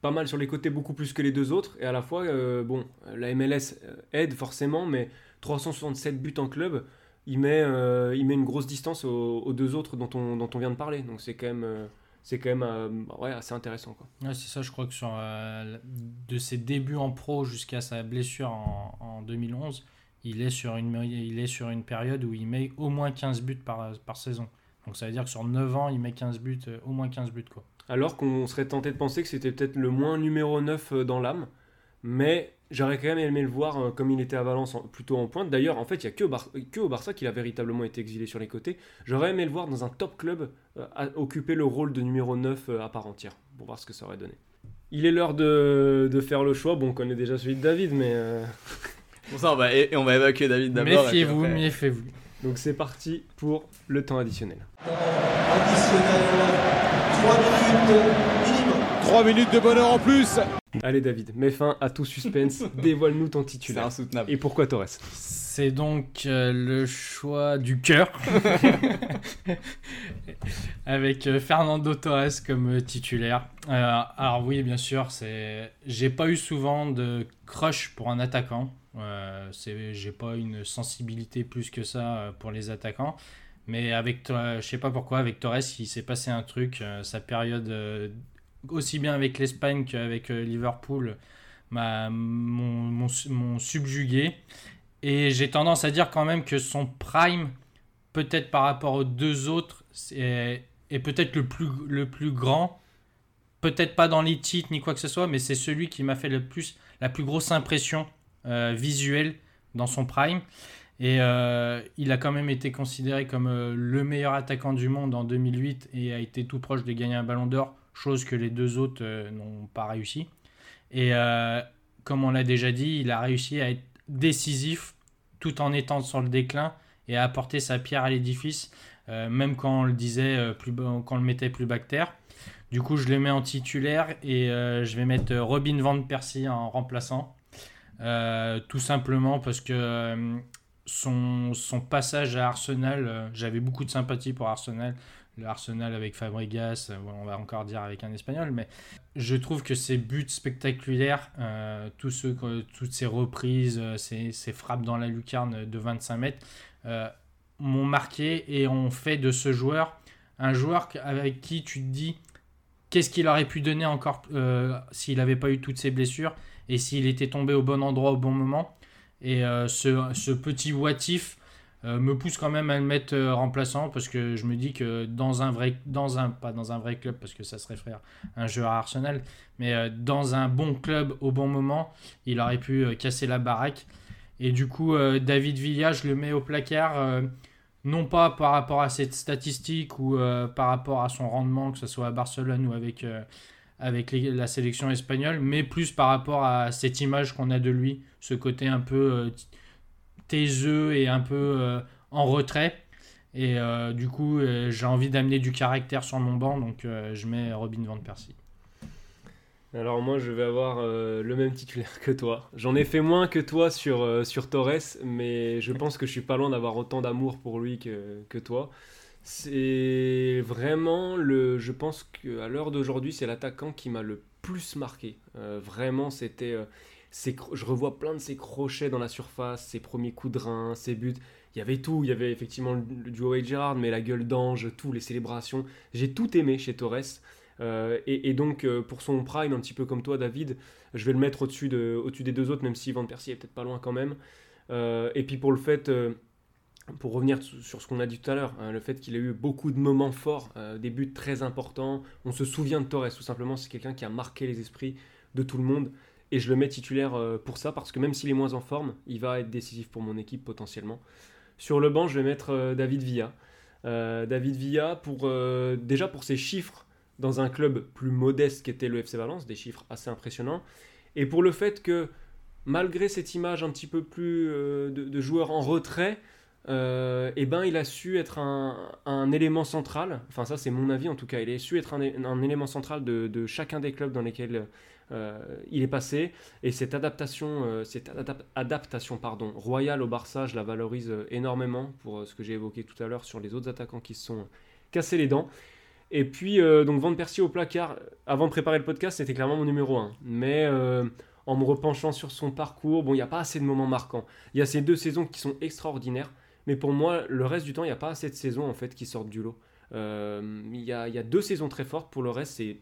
[0.00, 1.76] pas mal sur les côtés, beaucoup plus que les deux autres.
[1.80, 5.10] Et à la fois, euh, bon, la MLS euh, aide forcément, mais
[5.40, 6.84] 367 buts en club,
[7.26, 10.50] il met, euh, il met une grosse distance aux, aux deux autres dont on, dont
[10.54, 11.02] on vient de parler.
[11.02, 11.86] Donc c'est quand même, euh,
[12.22, 13.94] c'est quand même euh, ouais, assez intéressant.
[13.94, 14.08] Quoi.
[14.22, 15.78] Ouais, c'est ça, je crois que sur, euh,
[16.28, 19.84] de ses débuts en pro jusqu'à sa blessure en, en 2011,
[20.24, 24.48] il est, sur une, période où il met au moins 15 buts par, saison.
[24.86, 27.08] Donc ça veut dire que sur 9 ans, il met 15 buts, euh, au moins
[27.08, 27.44] 15 buts.
[27.52, 27.64] Quoi.
[27.88, 31.20] Alors qu'on serait tenté de penser que c'était peut-être le moins numéro 9 euh, dans
[31.20, 31.46] l'âme.
[32.02, 35.16] Mais j'aurais quand même aimé le voir euh, comme il était à Valence, en- plutôt
[35.16, 35.50] en pointe.
[35.50, 38.38] D'ailleurs, en fait, il n'y a que, au Barça qu'il a véritablement été exilé sur
[38.38, 38.78] les côtés.
[39.04, 40.50] J'aurais aimé le voir dans un top club
[41.16, 44.06] occuper le rôle de numéro 9 euh, à part entière, pour voir ce que ça
[44.06, 44.34] aurait donné.
[44.92, 46.74] Il est l'heure de, de faire le choix.
[46.74, 48.14] Bon, on connaît déjà celui de David, mais...
[49.30, 51.04] Bon ça, on va, et, on va évacuer David d'abord.
[51.04, 52.02] Méfiez-vous, après- méfiez-vous.
[52.42, 54.58] Donc c'est parti pour le temps additionnel.
[54.84, 56.22] Additionnel,
[57.22, 58.29] 3 minutes.
[59.10, 60.38] 3 minutes de bonheur en plus
[60.84, 63.86] Allez David, mets fin à tout suspense, dévoile-nous ton C'est titulaire.
[63.86, 64.30] insoutenable.
[64.30, 68.08] Et pourquoi Torres C'est donc euh, le choix du cœur.
[70.86, 73.48] Avec euh, Fernando Torres comme euh, titulaire.
[73.68, 78.72] Euh, alors oui, bien sûr, c'est j'ai pas eu souvent de crush pour un attaquant.
[78.96, 83.16] Euh, c'est j'ai pas une sensibilité plus que ça pour les attaquants.
[83.66, 86.80] Mais avec je sais pas pourquoi avec Torres, il s'est passé un truc.
[86.80, 88.08] euh, sa période euh,
[88.68, 91.16] aussi bien avec l'Espagne qu'avec euh, Liverpool
[91.70, 94.36] m'ont m'ont- m'ont subjugué.
[95.02, 97.50] Et j'ai tendance à dire quand même que son prime,
[98.12, 102.80] peut-être par rapport aux deux autres, c'est- est peut-être le plus, le plus grand.
[103.60, 106.16] Peut-être pas dans les titres ni quoi que ce soit, mais c'est celui qui m'a
[106.16, 108.06] fait le plus, la plus grosse impression
[108.46, 109.34] euh, visuelle
[109.74, 110.40] dans son prime.
[111.00, 115.24] Et euh, il a quand même été considéré comme le meilleur attaquant du monde en
[115.24, 118.78] 2008 et a été tout proche de gagner un ballon d'or, chose que les deux
[118.78, 120.26] autres euh, n'ont pas réussi.
[120.90, 121.60] Et euh,
[122.02, 124.94] comme on l'a déjà dit, il a réussi à être décisif
[125.38, 126.72] tout en étant sur le déclin
[127.08, 128.70] et à apporter sa pierre à l'édifice,
[129.08, 132.12] euh, même quand on le disait plus quand on le mettait plus bactère.
[132.72, 136.70] Du coup, je le mets en titulaire et je vais mettre Robin van Persie en
[136.70, 137.34] remplaçant.
[137.98, 140.38] Tout simplement parce que
[140.86, 141.52] son,
[141.90, 144.94] passage à Arsenal, j'avais beaucoup de sympathie pour Arsenal.
[145.36, 148.68] Le Arsenal avec Fabregas, euh, on va encore dire avec un espagnol, mais
[149.16, 154.96] je trouve que ses buts spectaculaires, euh, toutes ces reprises, euh, ces, ces frappes dans
[154.96, 156.46] la lucarne de 25 mètres,
[157.58, 160.00] m'ont marqué et ont fait de ce joueur
[160.38, 162.16] un joueur avec qui tu te dis
[162.88, 164.22] qu'est-ce qu'il aurait pu donner encore
[164.90, 166.34] s'il n'avait pas eu toutes ces blessures
[166.70, 168.74] et s'il était tombé au bon endroit au bon moment.
[169.20, 171.39] Et ce, ce petit what-if euh,
[171.84, 175.06] me pousse quand même à le mettre euh, remplaçant parce que je me dis que
[175.06, 175.76] dans un vrai,
[177.00, 178.00] club parce que ça serait frère
[178.36, 179.22] un jeu à Arsenal,
[179.58, 181.92] mais euh, dans un bon club au bon moment,
[182.26, 183.86] il aurait pu euh, casser la baraque.
[184.40, 187.22] Et du coup, euh, David Villa, je le mets au placard, euh,
[187.84, 191.78] non pas par rapport à cette statistique ou euh, par rapport à son rendement, que
[191.78, 193.22] ce soit à Barcelone ou avec, euh,
[193.78, 198.34] la sélection espagnole, mais plus par rapport à cette image qu'on a de lui, ce
[198.34, 199.30] côté un peu euh,
[200.30, 201.80] taiseux et un peu euh,
[202.12, 202.74] en retrait.
[203.34, 207.26] Et euh, du coup, euh, j'ai envie d'amener du caractère sur mon banc, donc je
[207.26, 208.34] mets Robin Van Persie.
[209.72, 212.50] Alors moi je vais avoir le même titulaire que toi.
[212.54, 216.22] J'en ai fait moins que toi sur, sur Torres, mais je pense que je suis
[216.22, 218.70] pas loin d'avoir autant d'amour pour lui que, que toi.
[219.22, 221.58] C'est vraiment le.
[221.58, 225.18] Je pense qu'à l'heure d'aujourd'hui, c'est l'attaquant qui m'a le plus marqué.
[225.34, 226.56] Vraiment, c'était.
[227.12, 230.94] Je revois plein de ses crochets dans la surface, ses premiers coups de rein, ses
[230.94, 231.14] buts.
[231.54, 232.04] Il y avait tout.
[232.04, 235.64] Il y avait effectivement le, duo avec Gerrard, mais la gueule d'ange, tout, les célébrations.
[235.92, 237.20] J'ai tout aimé chez Torres.
[237.60, 240.56] Euh, et, et donc, euh, pour son prime, un petit peu comme toi, David,
[240.94, 243.36] je vais le mettre au-dessus de, au-dessus des deux autres, même si Van Persie est
[243.36, 244.16] peut-être pas loin quand même.
[244.70, 245.90] Euh, et puis pour le fait,
[247.00, 249.14] pour revenir su- sur ce qu'on a dit tout à l'heure, hein, le fait qu'il
[249.14, 252.02] a eu beaucoup de moments forts, des buts très importants.
[252.24, 254.96] On se souvient de Torres, tout simplement, c'est quelqu'un qui a marqué les esprits
[255.34, 255.90] de tout le monde.
[256.32, 258.60] Et je le mets titulaire euh, pour ça, parce que même s'il est moins en
[258.60, 261.00] forme, il va être décisif pour mon équipe potentiellement.
[261.58, 263.32] Sur le banc, je vais mettre euh, David Villa.
[263.84, 265.30] Euh, David Villa, pour,
[265.78, 266.86] déjà pour ses chiffres
[267.18, 270.62] dans un club plus modeste qu'était le FC Valence, des chiffres assez impressionnants.
[271.16, 272.08] Et pour le fait que,
[272.64, 276.18] malgré cette image un petit peu plus de, joueur en retrait,
[276.68, 281.08] euh, eh ben, il a su être un, élément central, enfin ça c'est mon avis
[281.08, 284.22] en tout cas, il a su être un, élément central de, chacun des clubs dans
[284.22, 284.66] lesquels
[285.70, 286.32] il est passé,
[286.62, 291.26] et cette adaptation, euh, cette adap- adaptation pardon, royale au Barça, je la valorise euh,
[291.30, 294.14] énormément pour euh, ce que j'ai évoqué tout à l'heure sur les autres attaquants qui
[294.14, 294.46] se sont
[294.90, 295.48] cassés les dents.
[296.12, 297.96] Et puis, euh, donc, Van Persie au placard,
[298.26, 300.12] avant de préparer le podcast, c'était clairement mon numéro 1.
[300.22, 301.04] Mais euh,
[301.46, 304.26] en me repenchant sur son parcours, bon, il n'y a pas assez de moments marquants.
[304.54, 306.32] Il y a ces deux saisons qui sont extraordinaires,
[306.66, 308.74] mais pour moi, le reste du temps, il n'y a pas assez de saisons en
[308.74, 309.56] fait qui sortent du lot.
[309.92, 312.78] Euh, Il y, y a deux saisons très fortes, pour le reste, c'est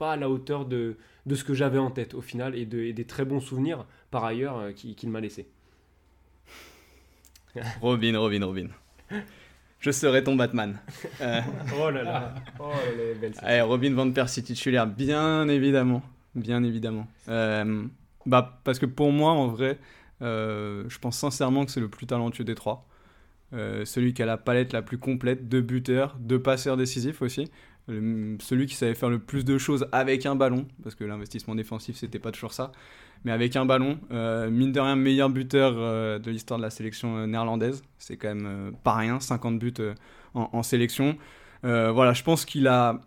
[0.00, 0.96] pas à la hauteur de,
[1.26, 3.84] de ce que j'avais en tête au final et, de- et des très bons souvenirs
[4.10, 5.46] par ailleurs euh, qui- qu'il m'a laissé.
[7.80, 8.68] Robin, Robin, Robin.
[9.80, 10.78] Je serai ton Batman.
[11.20, 11.40] Euh,
[11.80, 13.46] Oh là là, oh là là, belle saison.
[13.46, 16.02] allez, Robin Van Persie titulaire, bien évidemment.
[16.34, 17.06] Bien évidemment.
[17.28, 17.84] Euh,
[18.26, 19.78] bah, parce que pour moi, en vrai,
[20.22, 22.86] euh, je pense sincèrement que c'est le plus talentueux des trois.
[23.52, 27.50] Euh, celui qui a la palette la plus complète de buteurs, de passeurs décisifs aussi.
[27.88, 31.96] Celui qui savait faire le plus de choses avec un ballon, parce que l'investissement défensif,
[31.96, 32.72] c'était pas toujours ça,
[33.24, 33.98] mais avec un ballon.
[34.10, 37.82] Euh, mine de rien, meilleur buteur euh, de l'histoire de la sélection euh, néerlandaise.
[37.98, 39.74] C'est quand même pas rien, 50 buts
[40.34, 41.16] en, sélection.
[41.62, 43.00] voilà, je pense qu'il a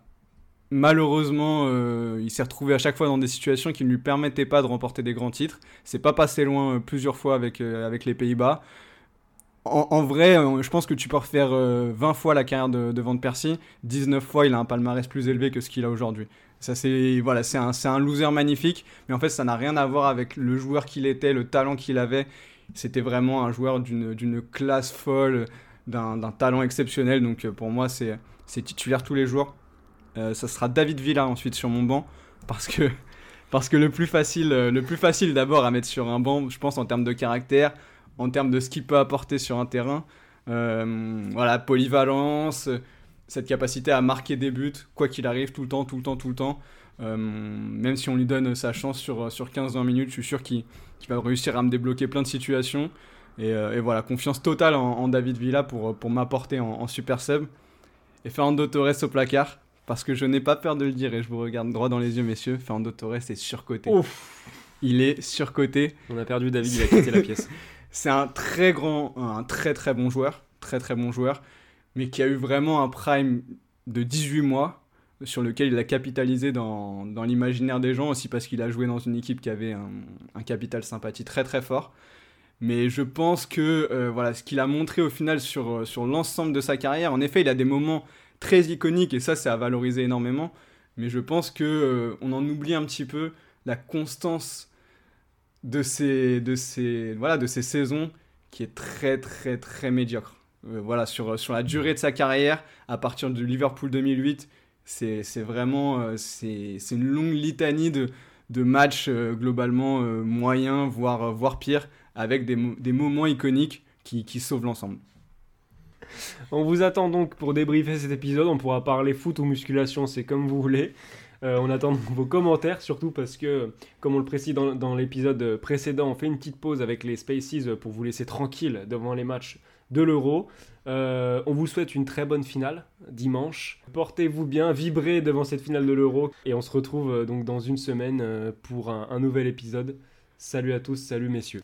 [0.70, 1.68] malheureusement,
[2.18, 4.66] il s'est retrouvé à chaque fois dans des situations qui ne lui permettaient pas de
[4.66, 5.58] remporter des grands titres.
[5.84, 8.62] C'est pas passé loin plusieurs fois avec, avec les Pays-Bas
[9.64, 12.92] en, vrai, euh, je pense que tu peux refaire 20 euh, fois la carrière de,
[12.92, 13.58] de Van Persie.
[13.84, 16.28] 19 fois, il a un palmarès plus élevé que ce qu'il a aujourd'hui.
[16.60, 19.86] Ça, c'est voilà, c'est un, un, loser magnifique, mais en fait, ça n'a rien à
[19.86, 22.26] voir avec le joueur qu'il était, le talent qu'il avait.
[22.74, 25.46] C'était vraiment un joueur d'une classe folle,
[25.86, 27.22] d'un talent exceptionnel.
[27.22, 29.54] Donc, euh, pour moi, c'est titulaire tous les jours.
[30.14, 32.06] ça sera David Villa ensuite sur mon banc,
[32.46, 32.90] parce que,
[33.50, 36.58] parce que le plus facile, le plus facile d'abord à mettre sur un banc, je
[36.58, 37.72] pense, en termes de caractère,
[38.18, 40.04] en termes de ce qu'il peut apporter sur un terrain.
[40.48, 42.68] Euh, voilà, polyvalence,
[43.28, 46.16] cette capacité à marquer des buts, quoi qu'il arrive, tout le temps, tout le temps,
[46.16, 46.60] tout le temps.
[47.00, 50.42] Euh, même si on lui donne sa chance sur, sur 15-20 minutes, je suis sûr
[50.42, 50.64] qu'il
[51.08, 52.90] va réussir à me débloquer plein de situations.
[53.38, 57.46] Et, euh, voilà, confiance totale en, David Villa pour, pour m'apporter en, super sub.
[58.24, 61.22] Et Fernando Torres au placard, parce que je n'ai pas peur de le dire et
[61.22, 62.58] je vous regarde droit dans les yeux, messieurs.
[62.58, 63.90] Fernando Torres est surcoté.
[63.90, 64.48] Ouf.
[64.82, 65.94] Il est surcoté.
[66.10, 67.48] On a perdu David, il a quitté la pièce.
[67.94, 71.42] C'est un très grand, un très très bon joueur, très très bon joueur,
[71.94, 73.44] mais qui a eu vraiment un prime
[73.86, 74.82] de 18 mois
[75.22, 78.88] sur lequel il a capitalisé dans, dans l'imaginaire des gens, aussi parce qu'il a joué
[78.88, 81.94] dans une équipe qui avait un, capital sympathie très très fort.
[82.60, 86.04] Mais je pense que euh, voilà, ce qu'il a montré au final sur, euh, sur
[86.04, 88.04] l'ensemble de sa carrière, en effet, il a des moments
[88.40, 90.52] très iconiques et ça, c'est à valoriser énormément.
[90.96, 93.32] Mais je pense que euh, on en oublie un petit peu
[93.66, 94.68] la constance
[95.64, 98.10] de ces, de ces, voilà, de ces saisons
[98.50, 100.36] qui est très très très médiocre.
[100.68, 104.48] Euh, voilà, sur, sur la durée de sa carrière, à partir du Liverpool 2008,
[104.84, 108.10] c'est vraiment euh, c'est une longue litanie de,
[108.50, 114.40] de matchs euh, globalement moyens, voire, voire pire, avec des, des moments iconiques qui, qui
[114.40, 114.98] sauvent l'ensemble.
[116.52, 118.46] On vous attend donc pour débriefer cet épisode.
[118.46, 120.94] On pourra parler foot ou musculation, c'est comme vous voulez.
[121.44, 126.08] Euh, on attend vos commentaires, surtout parce que, comme on le précise dans, l'épisode précédent,
[126.08, 129.58] on fait une petite pause avec les Spaces pour vous laisser tranquille devant les matchs
[129.90, 130.48] de l'Euro.
[130.86, 133.82] Euh, on vous souhaite une très bonne finale dimanche.
[133.92, 136.30] Portez-vous bien, vibrez devant cette finale de l'Euro.
[136.46, 139.96] Et on se retrouve euh, donc dans une semaine pour un nouvel épisode.
[140.38, 141.62] Salut à tous, salut messieurs.